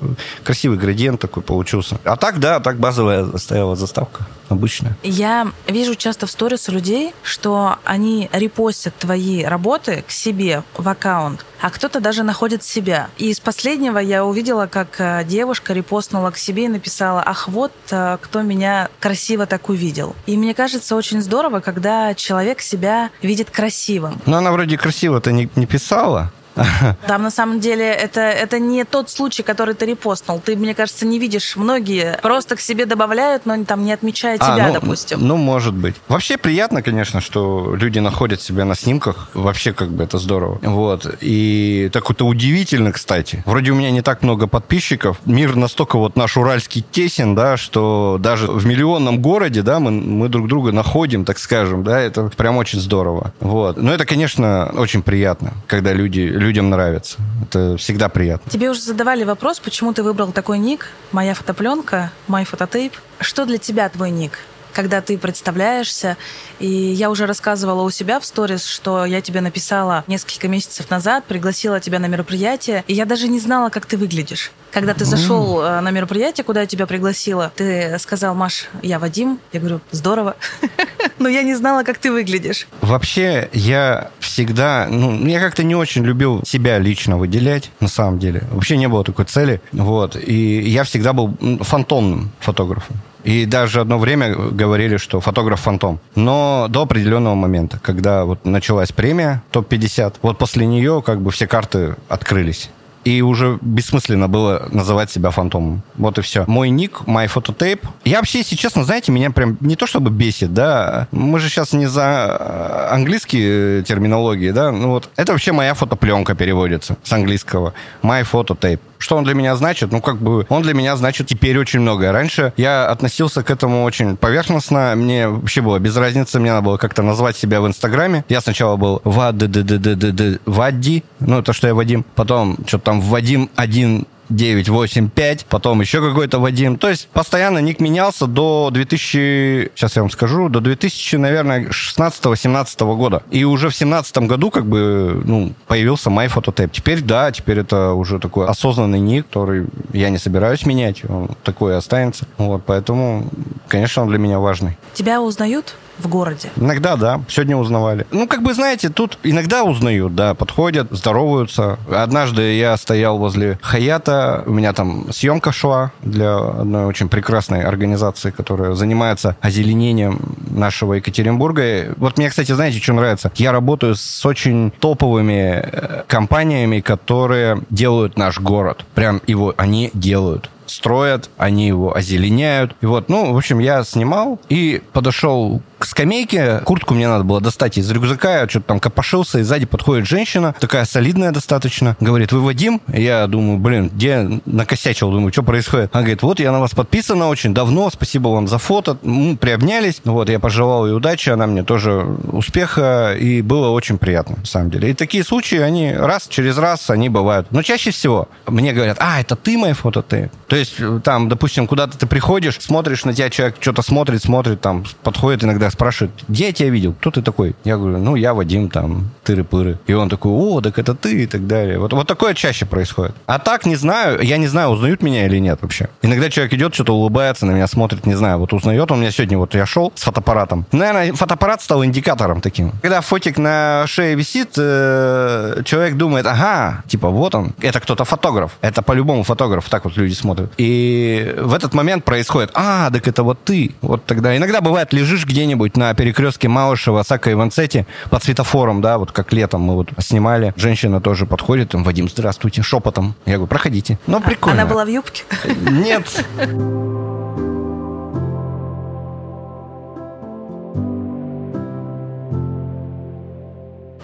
красивый 0.45 0.79
градиент 0.79 1.21
такой 1.21 1.43
получился. 1.43 1.99
А 2.05 2.17
так, 2.17 2.39
да, 2.39 2.61
так 2.61 2.79
базовая 2.79 3.37
стояла 3.37 3.77
заставка 3.77 4.27
обычная. 4.49 4.97
Я 5.03 5.49
вижу 5.67 5.95
часто 5.97 6.27
в 6.27 6.31
сторис 6.31 6.69
у 6.69 6.73
людей, 6.73 7.13
что 7.23 7.77
они 7.85 8.29
репостят 8.33 8.95
твои 8.97 9.45
работы 9.45 10.05
к 10.07 10.11
себе 10.11 10.63
в 10.77 10.89
аккаунт, 10.89 11.45
а 11.61 11.71
кто-то 11.71 12.01
даже 12.01 12.23
находит 12.23 12.63
себя. 12.63 13.09
И 13.17 13.31
из 13.31 13.41
последнего 13.41 13.99
я 13.99 14.25
увидела, 14.25 14.67
как 14.67 15.01
э, 15.01 15.25
девушка 15.25 15.73
репостнула 15.73 16.31
к 16.31 16.39
себе 16.39 16.67
и 16.67 16.69
написала, 16.69 17.23
ах, 17.25 17.49
вот 17.49 17.73
э, 17.91 18.19
кто 18.21 18.43
меня 18.43 18.89
красиво 19.01 19.47
так 19.47 19.69
увидел. 19.69 20.15
И 20.27 20.37
мне 20.37 20.55
кажется, 20.55 20.95
очень 20.95 21.21
здорово, 21.21 21.61
когда 21.61 22.15
человек 22.15 22.61
себя 22.61 23.11
видит 23.23 23.51
красивым. 23.51 24.21
Но 24.27 24.37
она 24.37 24.53
вроде 24.53 24.79
красиво-то 24.79 25.33
не, 25.33 25.49
не 25.57 25.67
писала, 25.67 26.31
там 27.07 27.23
на 27.23 27.31
самом 27.31 27.61
деле 27.61 27.87
это, 27.87 28.21
это 28.21 28.59
не 28.59 28.85
тот 28.85 29.11
случай, 29.11 29.43
который 29.43 29.75
ты 29.75 29.87
репостнул. 29.87 30.41
Ты, 30.41 30.57
мне 30.57 30.75
кажется, 30.75 31.07
не 31.07 31.19
видишь. 31.19 31.57
Многие 31.57 32.19
просто 32.23 32.57
к 32.57 32.61
себе 32.61 32.87
добавляют, 32.87 33.47
но 33.47 33.65
там 33.65 33.85
не 33.85 33.93
отмечая 33.93 34.39
а, 34.41 34.55
тебя, 34.55 34.69
ну, 34.69 34.75
допустим. 34.75 35.27
Ну, 35.27 35.37
может 35.37 35.75
быть. 35.75 35.97
Вообще 36.09 36.37
приятно, 36.37 36.83
конечно, 36.83 37.21
что 37.21 37.75
люди 37.75 37.99
находят 37.99 38.41
себя 38.41 38.65
на 38.65 38.75
снимках. 38.75 39.29
Вообще 39.35 39.73
как 39.73 39.91
бы 39.91 40.05
это 40.05 40.19
здорово. 40.19 40.59
Вот. 40.63 41.07
И 41.21 41.91
так 41.93 42.09
вот 42.09 42.23
удивительно, 42.23 42.93
кстати. 42.93 43.43
Вроде 43.47 43.73
у 43.73 43.75
меня 43.75 43.91
не 43.91 44.03
так 44.03 44.23
много 44.23 44.47
подписчиков. 44.47 45.19
Мир 45.25 45.57
настолько 45.57 45.99
вот 45.99 46.17
наш 46.17 46.37
уральский 46.37 46.85
тесен, 46.91 47.35
да, 47.35 47.57
что 47.57 48.19
даже 48.21 48.47
в 48.47 48.67
миллионном 48.67 49.21
городе, 49.21 49.63
да, 49.63 49.81
мы, 49.81 49.91
мы 49.91 50.29
друг 50.29 50.49
друга 50.49 50.73
находим, 50.73 51.25
так 51.25 51.39
скажем, 51.39 51.85
да, 51.85 52.01
это 52.01 52.31
прям 52.37 52.57
очень 52.57 52.81
здорово. 52.81 53.33
Вот. 53.41 53.77
Но 53.77 53.93
это, 53.93 54.05
конечно, 54.05 54.73
очень 54.77 55.03
приятно, 55.03 55.53
когда 55.67 55.93
люди 55.93 56.21
людям 56.47 56.71
нравится. 56.71 57.19
Это 57.43 57.77
всегда 57.77 58.09
приятно. 58.09 58.51
Тебе 58.51 58.71
уже 58.71 58.81
задавали 58.81 59.25
вопрос, 59.25 59.59
почему 59.59 59.93
ты 59.93 60.03
выбрал 60.03 60.33
такой 60.33 60.59
ник, 60.59 60.89
моя 61.13 61.35
фотопленка, 61.35 62.13
мой 62.29 62.45
фототейп. 62.45 62.93
Что 63.21 63.45
для 63.47 63.59
тебя 63.59 63.89
твой 63.89 64.11
ник? 64.11 64.39
Когда 64.77 65.01
ты 65.01 65.17
представляешься. 65.17 66.19
И 66.59 66.69
я 66.69 67.09
уже 67.09 67.25
рассказывала 67.25 67.81
у 67.81 67.89
себя 67.89 68.21
в 68.21 68.27
сторис, 68.27 68.67
что 68.67 69.07
я 69.07 69.23
тебе 69.23 69.41
написала 69.41 70.05
несколько 70.07 70.49
месяцев 70.49 70.91
назад, 70.91 71.25
пригласила 71.25 71.81
тебя 71.81 71.99
на 71.99 72.07
мероприятие, 72.09 72.85
и 72.87 72.93
я 72.93 73.07
даже 73.07 73.27
не 73.29 73.41
знала, 73.41 73.71
как 73.71 73.87
ты 73.87 73.97
выглядишь. 73.97 74.53
Когда 74.73 74.93
ты 74.93 75.07
зашел 75.07 75.63
mm. 75.63 75.81
на 75.81 75.91
мероприятие, 75.91 76.45
куда 76.45 76.61
я 76.61 76.67
тебя 76.67 76.87
пригласила, 76.87 77.51
ты 77.57 77.99
сказал, 77.99 78.35
Маш, 78.35 78.69
я 78.83 78.99
Вадим. 78.99 79.41
Я 79.51 79.61
говорю, 79.61 79.81
здорово. 79.93 80.37
Но 81.19 81.31
я 81.31 81.43
не 81.43 81.55
знала, 81.55 81.83
как 81.83 81.97
ты 81.97 82.13
выглядишь. 82.13 82.69
Вообще, 82.83 83.49
я 83.55 84.11
всегда... 84.21 84.89
Ну, 84.91 85.27
я 85.27 85.41
как-то 85.41 85.63
не 85.65 85.75
очень 85.75 86.05
любил 86.05 86.43
себя 86.45 86.79
лично 86.79 87.17
выделять, 87.17 87.71
на 87.81 87.89
самом 87.89 88.19
деле. 88.19 88.43
Вообще 88.51 88.77
не 88.77 88.89
было 88.89 89.03
такой 89.03 89.25
цели. 89.25 89.63
Вот. 89.73 90.17
И 90.17 90.61
я 90.69 90.85
всегда 90.85 91.15
был 91.15 91.35
фантомным 91.63 92.31
фотографом. 92.41 93.01
И 93.27 93.45
даже 93.45 93.81
одно 93.81 93.99
время 93.99 94.35
говорили, 94.35 94.99
что 94.99 95.21
фотограф-фантом. 95.21 95.99
Но 96.15 96.69
до 96.71 96.83
определенного 96.83 97.35
момента, 97.35 97.81
когда 97.83 98.25
вот 98.25 98.45
началась 98.45 98.93
премия 98.93 99.43
ТОП-50, 99.51 100.15
вот 100.23 100.39
после 100.39 100.65
нее 100.65 101.03
как 101.05 101.21
бы 101.21 101.33
все 101.33 101.49
карты 101.49 101.97
открылись 102.09 102.71
и 103.07 103.23
уже 103.23 103.59
бессмысленно 103.63 104.27
было 104.27 104.69
называть 104.73 105.13
себя 105.13 105.31
фантомом. 105.31 105.83
Вот 105.95 106.19
и 106.19 106.23
все. 106.23 106.45
Мой 106.49 106.71
ник, 106.71 107.03
MyPhototape. 107.07 107.87
Я 108.05 108.17
вообще, 108.17 108.39
если 108.39 108.57
честно, 108.57 108.83
знаете, 108.83 109.13
меня 109.13 109.31
прям 109.31 109.57
не 109.61 109.77
то 109.77 109.87
чтобы 109.87 110.11
бесит, 110.11 110.53
да, 110.53 111.07
мы 111.13 111.39
же 111.39 111.49
сейчас 111.49 111.73
не 111.73 111.87
за 111.87 112.37
э, 112.37 112.95
английские 112.95 113.85
терминологии, 113.85 114.51
да, 114.51 114.73
ну 114.73 114.91
вот, 114.91 115.09
это 115.15 115.31
вообще 115.31 115.53
моя 115.53 115.75
фотопленка 115.75 116.35
переводится 116.35 116.97
с 117.05 117.13
английского. 117.13 117.75
MyPhototape. 118.03 118.81
Что 118.99 119.17
он 119.17 119.25
для 119.25 119.35
меня 119.35 119.57
значит? 119.57 119.93
Ну, 119.93 120.01
как 120.01 120.17
бы, 120.17 120.47
он 120.49 120.63
для 120.63 120.75
меня 120.75 120.97
значит 120.97 121.27
теперь 121.27 121.59
очень 121.59 121.81
многое. 121.81 122.13
Раньше 122.13 122.53
я 122.57 122.87
относился 122.87 123.43
к 123.43 123.51
этому 123.51 123.85
очень 123.85 124.17
поверхностно. 124.17 124.95
Мне 124.97 125.29
вообще 125.29 125.61
было 125.61 125.79
без 125.79 125.97
разницы. 125.97 126.41
Мне 126.41 126.53
надо 126.53 126.65
было 126.65 126.77
как-то 126.77 127.03
назвать 127.03 127.37
себя 127.37 127.61
в 127.61 127.67
Инстаграме. 127.67 128.25
Я 128.29 128.41
сначала 128.41 128.77
был 128.77 129.01
Вадди, 129.05 131.05
ну, 131.21 131.43
то, 131.43 131.53
что 131.53 131.67
я 131.67 131.75
Вадим. 131.75 132.05
Потом 132.15 132.57
что-то 132.67 132.85
там 132.85 133.01
Вадим 133.01 133.51
один 133.57 134.07
985, 134.29 135.47
потом 135.47 135.81
еще 135.81 136.01
какой-то 136.01 136.39
Вадим. 136.39 136.79
То 136.79 136.89
есть 136.89 137.09
постоянно 137.09 137.59
ник 137.59 137.81
менялся 137.81 138.27
до 138.27 138.71
2000, 138.73 139.73
сейчас 139.75 139.97
я 139.97 140.03
вам 140.03 140.11
скажу, 140.11 140.49
до 140.49 140.61
2000, 140.61 141.17
наверное, 141.17 141.69
16-17 141.69 142.97
года. 142.97 143.23
И 143.31 143.45
уже 143.45 143.69
в 143.69 143.77
17 143.77 144.19
году 144.19 144.51
как 144.51 144.67
бы, 144.67 145.23
ну, 145.25 145.53
появился 145.67 146.11
MyPhotoTap. 146.11 146.71
Теперь, 146.73 147.03
да, 147.03 147.31
теперь 147.31 147.61
это 147.61 147.93
уже 147.93 148.19
такой 148.19 148.47
осознанный 148.47 149.01
ник, 149.01 149.27
который 149.27 149.67
я 149.93 150.11
не 150.11 150.19
собираюсь 150.19 150.67
менять, 150.67 151.03
он 151.09 151.31
такой 151.43 151.77
останется. 151.77 152.27
Вот, 152.39 152.63
поэтому, 152.67 153.29
конечно, 153.69 154.03
он 154.03 154.09
для 154.09 154.19
меня 154.19 154.39
важный. 154.39 154.77
Тебя 154.95 155.21
узнают 155.21 155.77
в 155.99 156.09
городе? 156.09 156.51
Иногда, 156.57 156.97
да. 156.97 157.21
Сегодня 157.29 157.57
узнавали. 157.57 158.07
Ну, 158.11 158.27
как 158.27 158.43
бы, 158.43 158.55
знаете, 158.55 158.89
тут 158.89 159.19
иногда 159.23 159.65
узнают, 159.65 160.15
да, 160.15 160.35
подходят, 160.35 160.89
здороваются. 160.91 161.79
Однажды 161.91 162.57
я 162.57 162.77
стоял 162.77 163.19
возле 163.19 163.59
Хаята, 163.63 164.43
у 164.47 164.53
меня 164.53 164.73
там 164.73 165.13
съемка 165.13 165.53
шла 165.53 165.93
для 166.03 166.37
одной 166.37 166.87
очень 166.87 167.09
прекрасной 167.09 167.63
организации, 167.63 168.31
которая 168.31 168.75
занимается 168.75 169.37
озеленением 169.41 170.21
нашего 170.51 170.95
Екатеринбурга. 170.95 171.95
Вот 171.97 172.19
мне, 172.19 172.29
кстати, 172.29 172.53
знаете, 172.53 172.79
что 172.81 172.93
нравится? 172.93 173.33
Я 173.37 173.53
работаю 173.53 173.95
с 173.95 174.25
очень 174.27 174.71
топовыми 174.71 175.61
э, 175.63 176.03
компаниями, 176.07 176.81
которые 176.81 177.63
делают 177.71 178.19
наш 178.19 178.41
город. 178.41 178.85
Прям 178.95 179.21
его 179.27 179.55
они 179.57 179.91
делают 179.95 180.51
строят, 180.67 181.31
они 181.37 181.67
его 181.67 181.97
озеленяют. 181.97 182.75
И 182.81 182.87
вот, 182.87 183.09
ну, 183.09 183.33
в 183.33 183.37
общем, 183.37 183.59
я 183.59 183.85
снимал 183.85 184.41
и 184.49 184.83
подошел 184.93 185.63
к 185.79 185.85
скамейке. 185.85 186.61
Куртку 186.65 186.95
мне 186.95 187.09
надо 187.09 187.25
было 187.25 187.41
достать 187.41 187.79
из 187.79 187.91
рюкзака. 187.91 188.41
Я 188.41 188.49
что-то 188.49 188.67
там 188.67 188.81
копошился, 188.81 189.39
и 189.39 189.43
сзади 189.43 189.67
подходит 189.67 190.07
женщина, 190.07 190.55
такая 190.59 190.85
солидная 190.85 191.33
достаточно. 191.33 191.97
Говорит, 192.01 192.33
вы 192.33 192.41
Вадим? 192.41 192.81
Я 192.89 193.27
думаю, 193.27 193.59
блин, 193.59 193.91
где 193.93 194.41
накосячил? 194.47 195.11
Думаю, 195.11 195.33
что 195.33 195.43
происходит? 195.43 195.91
Она 195.93 196.03
говорит, 196.03 196.23
вот 196.23 196.41
я 196.41 196.53
на 196.53 196.61
вас 196.61 196.73
подписана 196.73 197.29
очень 197.29 197.55
давно, 197.55 197.91
спасибо 197.91 198.29
вам 198.29 198.49
за 198.49 198.59
фото. 198.59 198.99
Мы 199.03 199.37
приобнялись. 199.37 200.01
Вот, 200.05 200.29
я 200.29 200.39
пожелал 200.39 200.87
ей 200.87 200.95
удачи, 200.95 201.31
она 201.31 201.47
мне 201.47 201.63
тоже 201.63 202.07
успеха, 202.33 203.15
и 203.19 203.43
было 203.43 203.71
очень 203.71 203.99
приятно, 203.99 204.37
на 204.37 204.47
самом 204.47 204.71
деле. 204.71 204.91
И 204.91 204.95
такие 204.95 205.25
случаи, 205.25 205.59
они 205.59 205.93
раз 205.93 206.27
через 206.29 206.59
раз, 206.59 206.91
они 206.91 207.09
бывают. 207.09 207.49
Но 207.51 207.63
чаще 207.63 207.91
всего 207.91 208.29
мне 208.47 208.73
говорят, 208.73 208.97
а, 209.01 209.21
это 209.21 209.37
ты 209.37 209.59
мои 209.59 209.73
фото, 209.73 210.03
ты. 210.03 210.31
То 210.47 210.57
есть, 210.57 210.77
там, 211.05 211.29
допустим, 211.29 211.67
куда-то 211.67 211.99
ты 211.99 212.07
приходишь, 212.07 212.59
смотришь 212.61 213.05
на 213.05 213.15
тебя, 213.15 213.31
человек 213.31 213.57
что-то 213.61 213.83
смотрит, 213.83 214.23
смотрит, 214.23 214.61
там, 214.61 214.85
подходит 215.03 215.45
иногда 215.45 215.66
иногда 215.67 215.71
спрашивают, 215.71 216.25
где 216.29 216.47
я 216.47 216.53
тебя 216.53 216.71
видел, 216.71 216.93
кто 216.93 217.11
ты 217.11 217.23
такой? 217.23 217.55
Я 217.65 217.77
говорю, 217.77 217.99
ну, 217.99 218.17
я 218.17 218.35
Вадим, 218.35 218.69
там, 218.69 219.11
тыры-пыры. 219.25 219.79
И 219.87 219.93
он 219.93 220.09
такой, 220.09 220.33
о, 220.33 220.61
так 220.61 220.79
это 220.79 220.95
ты 220.95 221.23
и 221.23 221.27
так 221.27 221.47
далее. 221.47 221.79
Вот, 221.79 221.93
вот 221.93 222.07
такое 222.07 222.35
чаще 222.35 222.67
происходит. 222.67 223.15
А 223.27 223.39
так, 223.39 223.67
не 223.67 223.77
знаю, 223.77 224.23
я 224.23 224.39
не 224.39 224.47
знаю, 224.49 224.71
узнают 224.71 225.03
меня 225.03 225.27
или 225.27 225.39
нет 225.39 225.59
вообще. 225.63 225.89
Иногда 226.03 226.31
человек 226.31 226.55
идет, 226.55 226.75
что-то 226.75 226.95
улыбается, 226.95 227.47
на 227.47 227.53
меня 227.53 227.67
смотрит, 227.67 228.07
не 228.07 228.15
знаю, 228.15 228.39
вот 228.39 228.53
узнает 228.53 228.91
он 228.91 229.01
меня 229.01 229.11
сегодня, 229.11 229.39
вот 229.39 229.55
я 229.55 229.67
шел 229.67 229.93
с 229.95 230.03
фотоаппаратом. 230.03 230.67
Наверное, 230.73 231.13
фотоаппарат 231.13 231.63
стал 231.63 231.85
индикатором 231.85 232.41
таким. 232.41 232.73
Когда 232.83 233.01
фотик 233.01 233.39
на 233.39 233.85
шее 233.87 234.15
висит, 234.15 234.55
э, 234.57 235.63
человек 235.65 235.97
думает, 235.97 236.27
ага, 236.27 236.83
типа, 236.87 237.09
вот 237.09 237.35
он, 237.35 237.53
это 237.61 237.81
кто-то 237.81 238.05
фотограф. 238.05 238.53
Это 238.61 238.83
по-любому 238.83 239.23
фотограф, 239.23 239.69
так 239.69 239.85
вот 239.85 239.97
люди 239.97 240.15
смотрят. 240.15 240.53
И 240.59 241.35
в 241.39 241.55
этот 241.55 241.75
момент 241.75 242.05
происходит, 242.05 242.51
а, 242.55 242.91
так 242.91 243.09
это 243.09 243.23
вот 243.23 243.39
ты. 243.45 243.75
Вот 243.81 244.05
тогда 244.05 244.37
иногда 244.37 244.61
бывает, 244.61 244.93
лежишь 244.93 245.27
где-нибудь 245.27 245.56
на 245.77 245.95
перекрестке 245.95 246.49
Малышева, 246.49 247.03
Сака 247.03 247.31
и 247.31 247.35
Ванцети 247.35 247.87
под 248.11 248.23
светофором, 248.23 248.81
да, 248.81 248.99
вот 248.99 249.13
как 249.13 249.33
летом 249.33 249.63
мы 249.63 249.75
вот 249.75 249.89
снимали. 249.99 250.53
Женщина 250.57 251.01
тоже 251.01 251.27
подходит, 251.27 251.71
там, 251.71 251.85
Вадим, 251.85 252.09
здравствуйте, 252.09 252.63
шепотом. 252.63 253.15
Я 253.27 253.35
говорю, 253.35 253.49
проходите. 253.49 253.99
Ну, 254.07 254.21
прикольно. 254.21 254.63
Она 254.63 254.71
была 254.71 254.85
в 254.85 254.89
юбке? 254.89 255.25
Нет. 255.71 256.07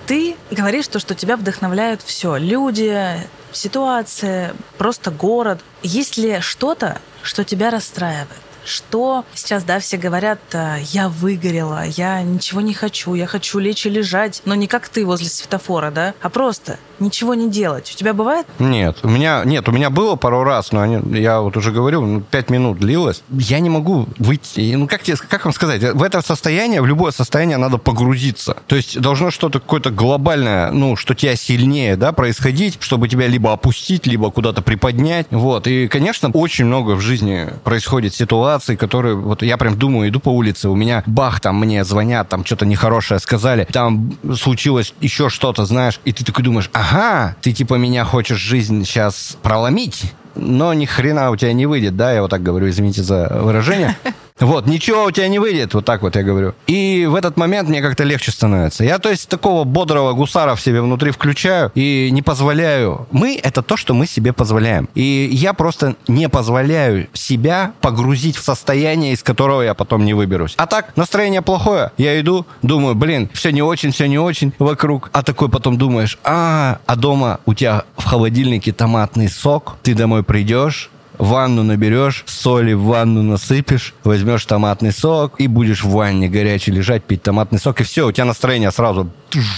Ты 0.06 0.36
говоришь 0.50 0.88
то, 0.88 0.98
что 0.98 1.14
тебя 1.14 1.36
вдохновляют 1.36 2.02
все. 2.02 2.36
Люди, 2.36 3.16
ситуация, 3.52 4.54
просто 4.76 5.10
город. 5.10 5.60
Есть 5.82 6.16
ли 6.18 6.40
что-то, 6.40 6.98
что 7.22 7.44
тебя 7.44 7.70
расстраивает? 7.70 8.28
Что 8.64 9.24
сейчас, 9.34 9.64
да, 9.64 9.80
все 9.80 9.96
говорят, 9.96 10.40
«Э, 10.52 10.78
я 10.92 11.08
выгорела, 11.08 11.84
я 11.84 12.22
ничего 12.22 12.60
не 12.60 12.74
хочу, 12.74 13.14
я 13.14 13.26
хочу 13.26 13.58
лечь 13.58 13.86
и 13.86 13.90
лежать, 13.90 14.42
но 14.44 14.54
не 14.54 14.66
как 14.66 14.88
ты 14.88 15.04
возле 15.04 15.28
светофора, 15.28 15.90
да, 15.90 16.14
а 16.20 16.30
просто 16.30 16.78
ничего 17.02 17.34
не 17.34 17.50
делать. 17.50 17.90
У 17.94 17.98
тебя 17.98 18.14
бывает? 18.14 18.46
Нет, 18.58 18.98
у 19.02 19.08
меня, 19.08 19.42
нет, 19.44 19.68
у 19.68 19.72
меня 19.72 19.90
было 19.90 20.16
пару 20.16 20.44
раз, 20.44 20.72
но 20.72 20.80
они, 20.80 21.00
я 21.18 21.40
вот 21.40 21.56
уже 21.56 21.72
говорил, 21.72 22.02
ну, 22.02 22.20
пять 22.20 22.50
минут 22.50 22.78
длилось. 22.78 23.22
Я 23.30 23.60
не 23.60 23.70
могу 23.70 24.06
выйти, 24.18 24.74
ну, 24.74 24.86
как, 24.86 25.02
тебе, 25.02 25.16
как 25.16 25.44
вам 25.44 25.54
сказать, 25.54 25.82
в 25.82 26.02
это 26.02 26.22
состояние, 26.22 26.80
в 26.82 26.86
любое 26.86 27.12
состояние 27.12 27.58
надо 27.58 27.78
погрузиться. 27.78 28.56
То 28.66 28.76
есть 28.76 29.00
должно 29.00 29.30
что-то 29.30 29.60
какое-то 29.60 29.90
глобальное, 29.90 30.70
ну, 30.70 30.96
что 30.96 31.14
тебя 31.14 31.36
сильнее, 31.36 31.96
да, 31.96 32.12
происходить, 32.12 32.78
чтобы 32.80 33.08
тебя 33.08 33.26
либо 33.26 33.52
опустить, 33.52 34.06
либо 34.06 34.30
куда-то 34.30 34.62
приподнять. 34.62 35.26
Вот, 35.30 35.66
и, 35.66 35.88
конечно, 35.88 36.30
очень 36.32 36.66
много 36.66 36.92
в 36.92 37.00
жизни 37.00 37.48
происходит 37.64 38.14
ситуаций, 38.14 38.76
которые, 38.76 39.16
вот 39.16 39.42
я 39.42 39.56
прям 39.56 39.78
думаю, 39.78 40.08
иду 40.08 40.20
по 40.20 40.30
улице, 40.30 40.68
у 40.68 40.76
меня 40.76 41.02
бах, 41.06 41.40
там 41.40 41.58
мне 41.58 41.84
звонят, 41.84 42.28
там 42.28 42.44
что-то 42.44 42.66
нехорошее 42.66 43.20
сказали, 43.20 43.66
там 43.70 44.12
случилось 44.34 44.94
еще 45.00 45.28
что-то, 45.28 45.64
знаешь, 45.64 46.00
и 46.04 46.12
ты 46.12 46.24
такой 46.24 46.44
думаешь, 46.44 46.70
ага, 46.72 46.91
ты 47.42 47.52
типа 47.52 47.74
меня 47.74 48.04
хочешь 48.04 48.38
жизнь 48.38 48.84
сейчас 48.84 49.36
проломить, 49.42 50.12
но 50.34 50.74
ни 50.74 50.84
хрена 50.84 51.30
у 51.30 51.36
тебя 51.36 51.52
не 51.52 51.66
выйдет, 51.66 51.96
да, 51.96 52.12
я 52.12 52.22
вот 52.22 52.30
так 52.30 52.42
говорю, 52.42 52.68
извините 52.68 53.02
за 53.02 53.28
выражение. 53.42 53.96
Вот, 54.40 54.66
ничего 54.66 55.04
у 55.04 55.10
тебя 55.10 55.28
не 55.28 55.38
выйдет, 55.38 55.74
вот 55.74 55.84
так 55.84 56.02
вот 56.02 56.16
я 56.16 56.22
говорю. 56.22 56.54
И 56.66 57.06
в 57.08 57.14
этот 57.14 57.36
момент 57.36 57.68
мне 57.68 57.80
как-то 57.80 58.04
легче 58.04 58.30
становится. 58.30 58.84
Я, 58.84 58.98
то 58.98 59.10
есть, 59.10 59.28
такого 59.28 59.64
бодрого 59.64 60.12
гусара 60.12 60.54
в 60.54 60.60
себе 60.60 60.80
внутри 60.80 61.10
включаю 61.10 61.70
и 61.74 62.08
не 62.10 62.22
позволяю. 62.22 63.06
Мы— 63.10 63.38
это 63.42 63.62
то, 63.62 63.76
что 63.76 63.94
мы 63.94 64.06
себе 64.06 64.32
позволяем. 64.32 64.88
И 64.94 65.28
я 65.32 65.52
просто 65.52 65.96
не 66.08 66.28
позволяю 66.28 67.08
себя 67.12 67.72
погрузить 67.80 68.36
в 68.36 68.42
состояние, 68.42 69.12
из 69.12 69.22
которого 69.22 69.62
я 69.62 69.74
потом 69.74 70.04
не 70.04 70.14
выберусь. 70.14 70.54
А 70.56 70.66
так, 70.66 70.96
настроение 70.96 71.42
плохое, 71.42 71.92
я 71.98 72.18
иду, 72.20 72.46
думаю, 72.62 72.94
блин, 72.94 73.28
все 73.32 73.50
не 73.50 73.62
очень, 73.62 73.92
все 73.92 74.06
не 74.06 74.18
очень 74.18 74.52
вокруг. 74.58 75.10
А 75.12 75.22
такой 75.22 75.48
потом 75.48 75.78
думаешь, 75.78 76.18
а, 76.24 76.78
а 76.86 76.96
дома 76.96 77.40
у 77.46 77.54
тебя 77.54 77.84
в 77.96 78.04
холодильнике 78.04 78.72
томатный 78.72 79.28
сок, 79.28 79.76
ты 79.82 79.94
домой 79.94 80.22
придешь, 80.22 80.90
ванну 81.24 81.62
наберешь, 81.62 82.24
соли 82.26 82.72
в 82.72 82.84
ванну 82.84 83.22
насыпешь, 83.22 83.94
возьмешь 84.04 84.44
томатный 84.44 84.92
сок 84.92 85.40
и 85.40 85.46
будешь 85.46 85.84
в 85.84 85.90
ванне 85.90 86.28
горячий 86.28 86.72
лежать, 86.72 87.04
пить 87.04 87.22
томатный 87.22 87.58
сок, 87.58 87.80
и 87.80 87.84
все, 87.84 88.06
у 88.06 88.12
тебя 88.12 88.24
настроение 88.24 88.70
сразу 88.70 89.10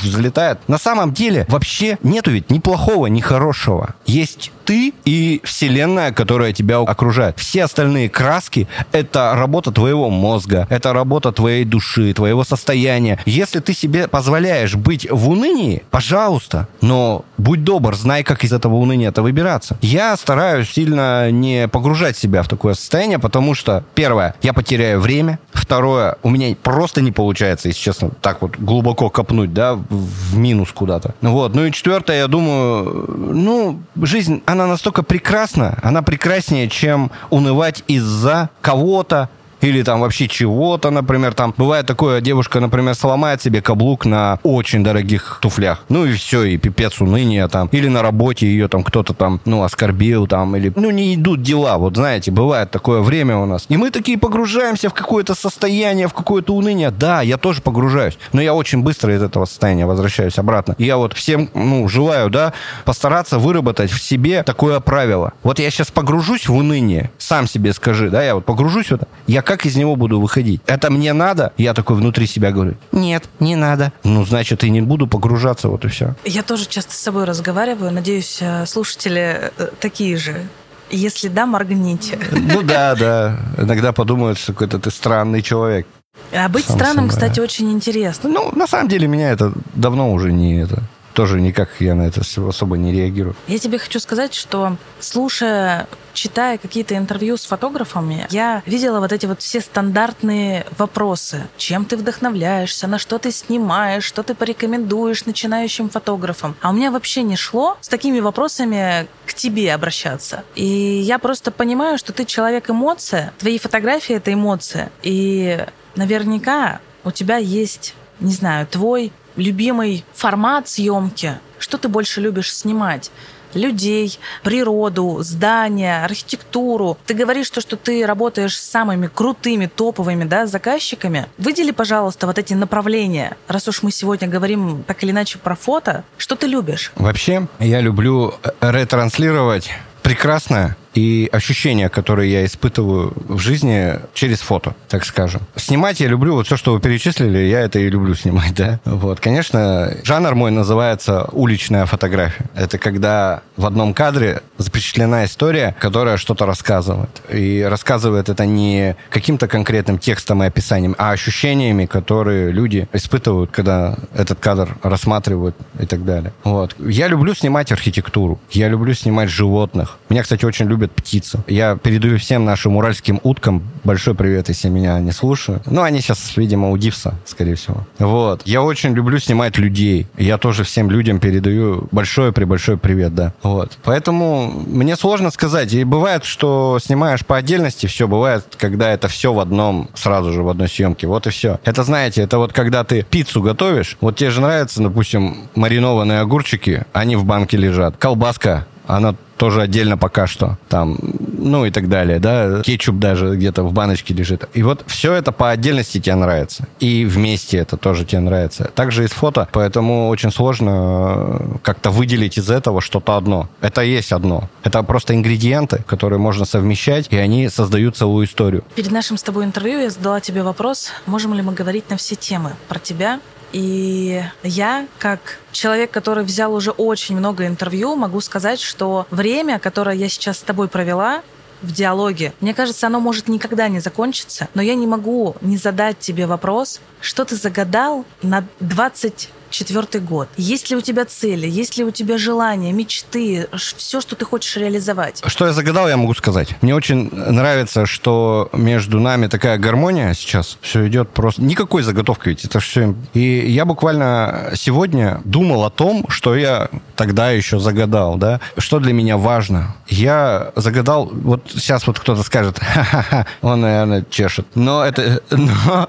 взлетает. 0.03 0.59
На 0.69 0.79
самом 0.79 1.13
деле 1.13 1.47
вообще 1.49 1.99
нету 2.03 2.31
ведь 2.31 2.51
ни 2.51 2.59
плохого, 2.59 3.07
ни 3.07 3.21
хорошего. 3.21 3.95
Есть 4.07 4.53
ты 4.65 4.93
и 5.05 5.41
вселенная, 5.45 6.13
которая 6.13 6.53
тебя 6.53 6.79
окружает. 6.79 7.39
Все 7.39 7.65
остальные 7.65 8.09
краски— 8.09 8.69
это 8.93 9.33
работа 9.35 9.71
твоего 9.73 10.11
мозга, 10.11 10.67
это 10.71 10.93
работа 10.93 11.33
твоей 11.33 11.65
души, 11.65 12.13
твоего 12.13 12.45
состояния. 12.45 13.19
Если 13.27 13.61
ты 13.61 13.75
себе 13.75 14.09
позволяешь 14.09 14.75
быть 14.75 15.07
в 15.11 15.29
унынии, 15.29 15.83
пожалуйста, 15.91 16.69
но 16.81 17.25
будь 17.39 17.65
добр, 17.65 17.95
знай, 17.95 18.25
как 18.25 18.45
из 18.45 18.53
этого 18.53 18.77
уныния-то 18.77 19.23
выбираться. 19.23 19.77
Я 19.81 20.17
стараюсь 20.17 20.71
сильно 20.71 21.31
не 21.31 21.69
погружать 21.69 22.17
себя 22.17 22.43
в 22.43 22.49
такое 22.49 22.75
состояние, 22.75 23.19
потому 23.19 23.55
что, 23.55 23.85
первое, 23.95 24.35
я 24.43 24.53
потеряю 24.53 25.01
время, 25.01 25.39
второе, 25.53 26.17
у 26.23 26.31
меня 26.31 26.55
просто 26.63 27.01
не 27.01 27.13
получается, 27.13 27.69
если 27.69 27.81
честно, 27.81 28.11
так 28.21 28.43
вот 28.43 28.57
глубоко 28.57 29.11
копнуть, 29.11 29.53
да, 29.53 29.75
в 29.75 30.37
минус 30.37 30.71
куда-то. 30.73 31.15
Вот. 31.21 31.55
Ну 31.55 31.67
и 31.67 31.73
четвертое, 31.73 32.19
я 32.19 32.27
думаю, 32.27 33.07
ну, 33.35 33.81
жизнь, 34.01 34.43
она 34.55 34.67
настолько 34.67 35.03
прекрасна, 35.03 35.79
она 35.83 36.03
прекраснее, 36.03 36.69
чем 36.69 37.11
унывать 37.31 37.85
из-за 37.87 38.51
кого-то, 38.61 39.29
или 39.65 39.83
там 39.83 40.01
вообще 40.01 40.29
чего-то, 40.29 40.91
например, 40.91 41.35
там 41.35 41.55
бывает 41.57 41.87
такое, 41.87 42.21
девушка, 42.21 42.61
например, 42.61 42.95
сломает 42.95 43.43
себе 43.43 43.63
каблук 43.63 44.05
на 44.05 44.39
очень 44.43 44.85
дорогих 44.85 45.39
туфлях, 45.41 45.85
ну 45.89 46.05
и 46.05 46.13
все, 46.13 46.45
и 46.45 46.57
пипец 46.59 47.01
уныния 47.01 47.49
там, 47.49 47.69
или 47.73 47.89
на 47.89 48.03
работе 48.03 48.47
ее 48.47 48.69
там 48.69 48.85
кто-то 48.85 49.15
там, 49.15 49.41
ну, 49.45 49.63
оскорбил 49.63 50.27
там, 50.27 50.55
или, 50.57 50.73
ну, 50.77 50.91
не 50.91 51.15
идут 51.15 51.43
дела, 51.43 51.79
вот 51.79 51.97
знаете, 51.97 52.31
бывает 52.31 52.71
такое 52.71 53.01
время 53.01 53.39
у 53.39 53.47
нас, 53.47 53.65
и 53.69 53.77
мы 53.77 53.91
такие 53.91 54.19
погружаемся 54.19 54.91
в 54.91 54.95
какое-то 54.95 55.35
состояние, 55.35 56.09
в 56.09 56.15
какое-то 56.15 56.55
уныние, 56.55 56.91
да, 56.91 57.23
я 57.23 57.39
тоже 57.39 57.63
погружаюсь, 57.63 58.19
но 58.33 58.43
я 58.43 58.55
очень 58.55 58.83
быстро 58.83 59.15
из 59.15 59.23
этого 59.23 59.47
состояния 59.47 59.87
возвращаюсь 59.87 60.39
обратно, 60.39 60.75
и 60.79 60.85
я 60.85 60.97
вот 60.97 61.15
всем, 61.15 61.49
ну, 61.55 61.89
желаю, 61.89 62.29
да, 62.31 62.53
постараться 62.85 63.39
выработать 63.39 63.91
в 63.91 64.03
себе 64.03 64.43
такое 64.43 64.81
правило, 64.81 65.33
вот 65.43 65.59
я 65.59 65.71
сейчас 65.71 65.91
погружусь 65.91 66.49
в 66.49 66.55
уныние, 66.55 67.11
сам 67.19 67.47
себе 67.47 67.73
скажи, 67.73 68.11
да, 68.11 68.23
я 68.23 68.35
вот 68.35 68.45
погружусь 68.45 68.89
в 68.89 68.93
это, 68.93 69.09
я 69.27 69.43
как 69.43 69.54
как 69.57 69.67
из 69.67 69.77
него 69.77 69.95
буду 69.95 70.21
выходить? 70.21 70.61
Это 70.67 70.91
мне 70.91 71.13
надо? 71.13 71.53
Я 71.57 71.75
такой 71.75 71.95
внутри 71.95 72.27
себя 72.27 72.51
говорю, 72.51 72.75
нет, 72.91 73.29
не 73.39 73.55
надо. 73.55 73.93
Ну, 74.03 74.25
значит, 74.25 74.65
и 74.65 74.71
не 74.71 74.81
буду 74.81 75.07
погружаться, 75.07 75.69
вот 75.69 75.85
и 75.85 75.89
все. 75.89 76.17
Я 76.25 76.43
тоже 76.43 76.67
часто 76.67 76.93
с 76.93 76.99
собой 76.99 77.25
разговариваю. 77.25 77.93
Надеюсь, 77.93 78.39
э, 78.41 78.67
слушатели 78.67 79.53
э, 79.57 79.69
такие 79.79 80.17
же. 80.17 80.43
Если 80.91 81.29
да, 81.29 81.47
моргните. 81.47 82.19
Ну 82.33 82.63
да, 82.63 82.95
да. 82.99 83.39
Иногда 83.57 83.93
подумают, 83.93 84.39
что 84.39 84.53
какой-то 84.55 84.81
ты 84.81 84.91
странный 84.91 85.41
человек. 85.41 85.87
А 86.33 86.49
быть 86.49 86.65
Сам 86.65 86.77
странным, 86.77 87.11
собой. 87.11 87.11
кстати, 87.11 87.39
очень 87.39 87.71
интересно. 87.71 88.29
Ну, 88.29 88.51
на 88.57 88.67
самом 88.67 88.89
деле, 88.89 89.07
меня 89.07 89.31
это 89.31 89.53
давно 89.75 90.13
уже 90.13 90.33
не 90.33 90.61
это 90.61 90.83
тоже 91.13 91.41
никак 91.41 91.69
я 91.79 91.95
на 91.95 92.03
это 92.03 92.23
особо 92.23 92.77
не 92.77 92.93
реагирую. 92.93 93.37
Я 93.47 93.61
тебе 93.61 93.79
хочу 93.79 94.01
сказать, 94.01 94.35
что 94.35 94.77
слушая, 94.99 95.87
читая 96.15 96.59
какие-то 96.59 96.97
интервью 96.97 97.37
с 97.37 97.45
фотографами, 97.45 98.27
я 98.31 98.63
видела 98.65 99.01
вот 99.01 99.13
эти 99.13 99.27
вот 99.27 99.43
все 99.43 99.61
стандартные 99.61 100.67
вопросы. 100.79 101.47
Чем 101.57 101.85
ты 101.85 101.97
вдохновляешься, 101.97 102.87
на 102.87 102.99
что 102.99 103.19
ты 103.19 103.31
снимаешь, 103.31 104.05
что 104.05 104.23
ты 104.23 104.35
порекомендуешь 104.35 105.27
начинающим 105.27 105.91
фотографам. 105.91 106.57
А 106.61 106.71
у 106.71 106.73
меня 106.73 106.91
вообще 106.91 107.23
не 107.23 107.37
шло 107.37 107.77
с 107.81 107.89
такими 107.89 108.21
вопросами 108.21 109.07
к 109.27 109.35
тебе 109.35 109.75
обращаться. 109.75 110.45
И 110.55 110.65
я 110.65 111.19
просто 111.19 111.51
понимаю, 111.51 111.99
что 111.99 112.13
ты 112.13 112.25
человек-эмоция, 112.25 113.33
твои 113.39 113.59
фотографии— 113.59 114.15
это 114.17 114.33
эмоция. 114.33 114.91
И 115.03 115.65
наверняка 115.97 116.81
у 117.05 117.11
тебя 117.11 117.37
есть, 117.37 117.95
не 118.21 118.33
знаю, 118.33 118.67
твой 118.67 119.13
любимый 119.37 120.05
формат 120.15 120.69
съемки? 120.69 121.39
Что 121.59 121.79
ты 121.79 121.89
больше 121.89 122.21
любишь 122.21 122.55
снимать? 122.55 123.11
Людей, 123.55 124.19
природу, 124.43 125.19
здания, 125.21 126.05
архитектуру. 126.05 126.99
Ты 127.07 127.15
говоришь, 127.15 127.51
то, 127.51 127.61
что 127.61 127.77
ты 127.77 128.07
работаешь 128.07 128.57
с 128.57 128.65
самыми 128.65 129.07
крутыми, 129.07 129.67
топовыми 129.67 130.25
да, 130.25 130.47
заказчиками. 130.47 131.27
Выдели, 131.39 131.71
пожалуйста, 131.71 132.27
вот 132.27 132.39
эти 132.39 132.55
направления. 132.55 133.37
Раз 133.49 133.69
уж 133.69 133.83
мы 133.83 133.91
сегодня 133.91 134.29
говорим 134.29 134.85
так 134.87 135.03
или 135.03 135.11
иначе 135.11 135.39
про 135.39 135.55
фото, 135.55 136.05
что 136.19 136.37
ты 136.37 136.47
любишь? 136.47 136.93
Вообще, 136.97 137.47
я 137.59 137.81
люблю 137.81 138.35
ретранслировать 138.61 139.71
прекрасное 140.03 140.77
и 140.95 141.29
ощущения, 141.33 141.89
которые 141.89 142.33
я 142.33 142.45
испытываю 142.45 143.13
в 143.29 143.39
жизни 143.39 143.99
через 144.15 144.41
фото, 144.41 144.75
так 144.89 145.05
скажем. 145.05 145.43
Снимать 145.57 146.01
я 146.01 146.09
люблю, 146.09 146.35
вот 146.35 146.47
все, 146.47 146.57
что 146.57 146.73
вы 146.73 146.81
перечислили, 146.81 147.39
я 147.39 147.61
это 147.61 147.79
и 147.79 147.91
люблю 147.91 148.15
снимать, 148.15 148.55
да. 148.57 148.81
Вот, 148.85 149.21
конечно, 149.21 149.93
жанр 150.05 150.35
мой 150.35 150.51
называется 150.51 151.29
уличная 151.33 151.87
фотография. 151.87 152.47
Это 152.55 152.79
когда 152.79 153.43
в 153.57 153.67
одном 153.67 153.95
кадре 153.95 154.43
запечатлена 154.59 155.25
история, 155.25 155.75
которая 155.79 156.17
что-то 156.17 156.47
рассказывает. 156.47 157.11
И 157.31 157.63
рассказывает 157.69 158.29
это 158.29 158.47
не 158.47 158.97
каким-то 159.11 159.49
конкретным 159.49 159.99
текстом 159.99 160.43
и 160.43 160.47
описанием, 160.47 160.95
а 160.99 161.11
ощущениями, 161.11 161.87
которые 161.87 162.53
люди 162.53 162.89
испытывают, 162.93 163.51
когда 163.51 163.97
этот 164.15 164.39
кадр 164.39 164.77
рассматривают 164.83 165.57
и 165.81 165.87
так 165.87 166.05
далее. 166.05 166.33
Вот. 166.45 166.77
Я 166.79 167.09
люблю 167.09 167.35
снимать 167.35 167.73
архитектуру. 167.73 168.41
Я 168.51 168.69
люблю 168.69 168.95
снимать 168.95 169.29
животных. 169.29 169.99
Меня, 170.09 170.23
кстати, 170.23 170.45
очень 170.45 170.67
любят 170.67 170.84
птицы. 170.93 171.43
Я 171.47 171.77
передаю 171.77 172.19
всем 172.19 172.45
нашим 172.45 172.77
уральским 172.77 173.21
уткам 173.23 173.63
большой 173.85 174.15
привет, 174.15 174.49
если 174.49 174.69
меня 174.69 174.99
не 175.01 175.13
слушают. 175.13 175.63
Ну, 175.67 175.83
они 175.83 176.01
сейчас, 176.01 176.37
видимо, 176.37 176.71
у 176.71 176.79
Дивса, 176.79 177.15
скорее 177.25 177.55
всего. 177.55 177.87
Вот. 177.99 178.43
Я 178.45 178.63
очень 178.63 178.95
люблю 178.95 179.19
снимать 179.19 179.59
людей. 179.59 180.07
Я 180.17 180.39
тоже 180.39 180.65
всем 180.65 180.91
людям 180.91 181.21
передаю 181.21 181.89
большой-пребольшой 181.93 182.77
привет, 182.77 183.15
да. 183.15 183.33
Вот. 183.43 183.79
Поэтому 183.85 184.51
мне 184.67 184.97
сложно 184.97 185.31
сказать. 185.31 185.73
И 185.73 185.85
бывает, 185.85 186.25
что 186.25 186.79
снимаешь 186.83 187.25
по 187.25 187.37
отдельности 187.37 187.87
все. 187.87 188.09
Бывает, 188.09 188.45
когда 188.59 188.91
это 188.91 189.09
все 189.09 189.33
в 189.33 189.41
одном, 189.41 189.91
сразу 189.95 190.33
же 190.33 190.43
в 190.43 190.49
одной 190.49 190.69
съемке. 190.69 191.07
Вот 191.07 191.27
и 191.27 191.31
все. 191.31 191.61
Это, 191.65 191.85
знаете, 191.85 192.23
это 192.23 192.39
вот 192.39 192.53
когда 192.53 192.85
ты 192.85 193.03
пиццу 193.03 193.43
готовишь, 193.43 193.97
вот 194.01 194.17
тебе 194.17 194.31
же 194.31 194.41
нравятся, 194.41 194.83
допустим, 194.83 195.49
маринованные 195.55 196.21
огурчики, 196.21 196.85
они 196.93 197.17
в 197.17 197.25
банке 197.25 197.57
лежат. 197.57 197.97
Колбаска, 197.97 198.67
она 198.87 199.15
тоже 199.37 199.63
отдельно 199.63 199.97
пока 199.97 200.27
что. 200.27 200.59
Там, 200.69 200.99
ну 201.39 201.65
и 201.67 201.71
так 201.71 201.89
далее, 201.89 202.19
да. 202.19 202.63
Кетчуп 202.63 202.99
даже 202.99 203.37
где-то 203.37 203.63
в 203.63 203.73
баночке 203.73 204.15
лежит. 204.15 204.49
И 204.55 204.63
вот 204.63 204.85
все 204.87 205.13
это 205.15 205.33
по 205.33 205.51
отдельности 205.51 206.01
тебе 206.01 206.15
нравится. 206.15 206.67
И 206.81 207.05
вместе 207.05 207.59
это 207.59 207.77
тоже 207.77 208.05
тебе 208.05 208.21
нравится. 208.21 208.71
Также 208.75 209.05
из 209.05 209.11
фото, 209.11 209.49
поэтому 209.53 210.09
очень 210.09 210.31
сложно 210.31 211.39
э, 211.41 211.59
как-то 211.63 211.91
выделить 211.91 212.39
из 212.39 212.51
этого 212.51 212.81
что-то 212.81 213.17
одно. 213.17 213.49
Это 213.61 213.83
есть 213.83 214.13
одно. 214.13 214.49
Это 214.63 214.83
просто 214.83 215.15
ингредиенты, 215.15 215.83
которые 215.87 216.19
можно 216.19 216.45
совмещать, 216.45 217.09
и 217.11 217.17
они 217.17 217.49
создают 217.49 217.97
целую 217.97 218.27
историю. 218.27 218.65
Перед 218.75 218.91
нашим 218.91 219.17
с 219.17 219.23
тобой 219.23 219.45
интервью 219.45 219.81
я 219.81 219.91
задала 219.91 220.21
тебе 220.21 220.43
вопрос, 220.43 220.91
можем 221.07 221.35
ли 221.35 221.43
мы 221.43 221.53
говорить 221.53 221.91
на 221.91 221.97
все 221.97 222.15
темы 222.15 222.53
про 222.69 222.79
тебя, 222.79 223.21
и 223.55 224.21
я, 224.43 224.89
как 224.99 225.39
человек, 225.53 225.93
который 225.93 226.25
взял 226.25 226.53
уже 226.53 226.73
очень 226.73 227.17
много 227.17 227.47
интервью, 227.47 227.95
могу 227.95 228.21
сказать, 228.21 228.61
что 228.61 229.07
время, 229.13 229.61
которое 229.61 229.95
я 229.95 230.09
сейчас 230.09 230.39
с 230.39 230.43
тобой 230.43 230.67
провела, 230.67 231.23
в 231.63 231.73
диалоге. 231.73 232.35
Мне 232.41 232.53
кажется, 232.53 232.89
оно 232.89 232.99
может 233.01 233.29
никогда 233.29 233.69
не 233.69 233.79
закончиться, 233.79 234.49
но 234.55 234.61
я 234.61 234.75
не 234.75 234.89
могу 234.89 235.37
не 235.41 235.57
задать 235.57 235.99
тебе 235.99 236.27
вопрос, 236.27 236.81
что 237.01 237.25
ты 237.25 237.37
загадал 237.37 238.05
на 238.23 238.45
20 238.59 239.31
четвертый 239.55 240.01
год. 240.01 240.29
Есть 240.37 240.71
ли 240.71 240.77
у 240.77 240.81
тебя 240.81 241.05
цели, 241.05 241.47
есть 241.47 241.77
ли 241.79 241.85
у 241.85 241.91
тебя 241.91 242.19
желания, 242.19 242.73
мечты, 242.73 243.49
все, 243.57 244.01
что 244.01 244.17
ты 244.17 244.25
хочешь 244.25 244.57
реализовать? 244.57 245.23
Что 245.27 245.47
я 245.47 245.53
загадал, 245.53 245.89
я 245.89 245.97
могу 245.97 246.15
сказать. 246.15 246.57
Мне 246.61 246.75
очень 246.75 247.09
нравится, 247.15 247.87
что 247.87 248.49
между 248.53 249.01
нами 249.01 249.29
такая 249.29 249.59
гармония 249.59 250.13
сейчас. 250.15 250.59
Все 250.61 250.87
идет 250.89 251.11
просто... 251.11 251.43
Никакой 251.43 251.83
заготовки 251.83 252.31
ведь, 252.31 252.45
это 252.45 252.59
все... 252.59 252.95
И 253.15 253.21
я 253.21 253.65
буквально 253.65 254.51
сегодня 254.55 255.21
думал 255.25 255.65
о 255.65 255.71
том, 255.71 256.07
что 256.09 256.35
я 256.35 256.69
тогда 256.97 257.31
еще 257.31 257.61
загадал, 257.61 258.17
да, 258.17 258.41
что 258.59 258.81
для 258.81 258.93
меня 258.93 259.17
важно. 259.17 259.77
Я 259.87 260.53
загадал, 260.57 261.11
вот 261.13 261.43
сейчас 261.53 261.87
вот 261.87 262.01
кто-то 262.01 262.23
скажет, 262.25 262.59
ха-ха-ха, 262.61 263.27
он, 263.41 263.61
наверное, 263.61 264.05
чешет. 264.11 264.47
Но 264.55 264.85
это... 264.85 265.23
Но, 265.31 265.89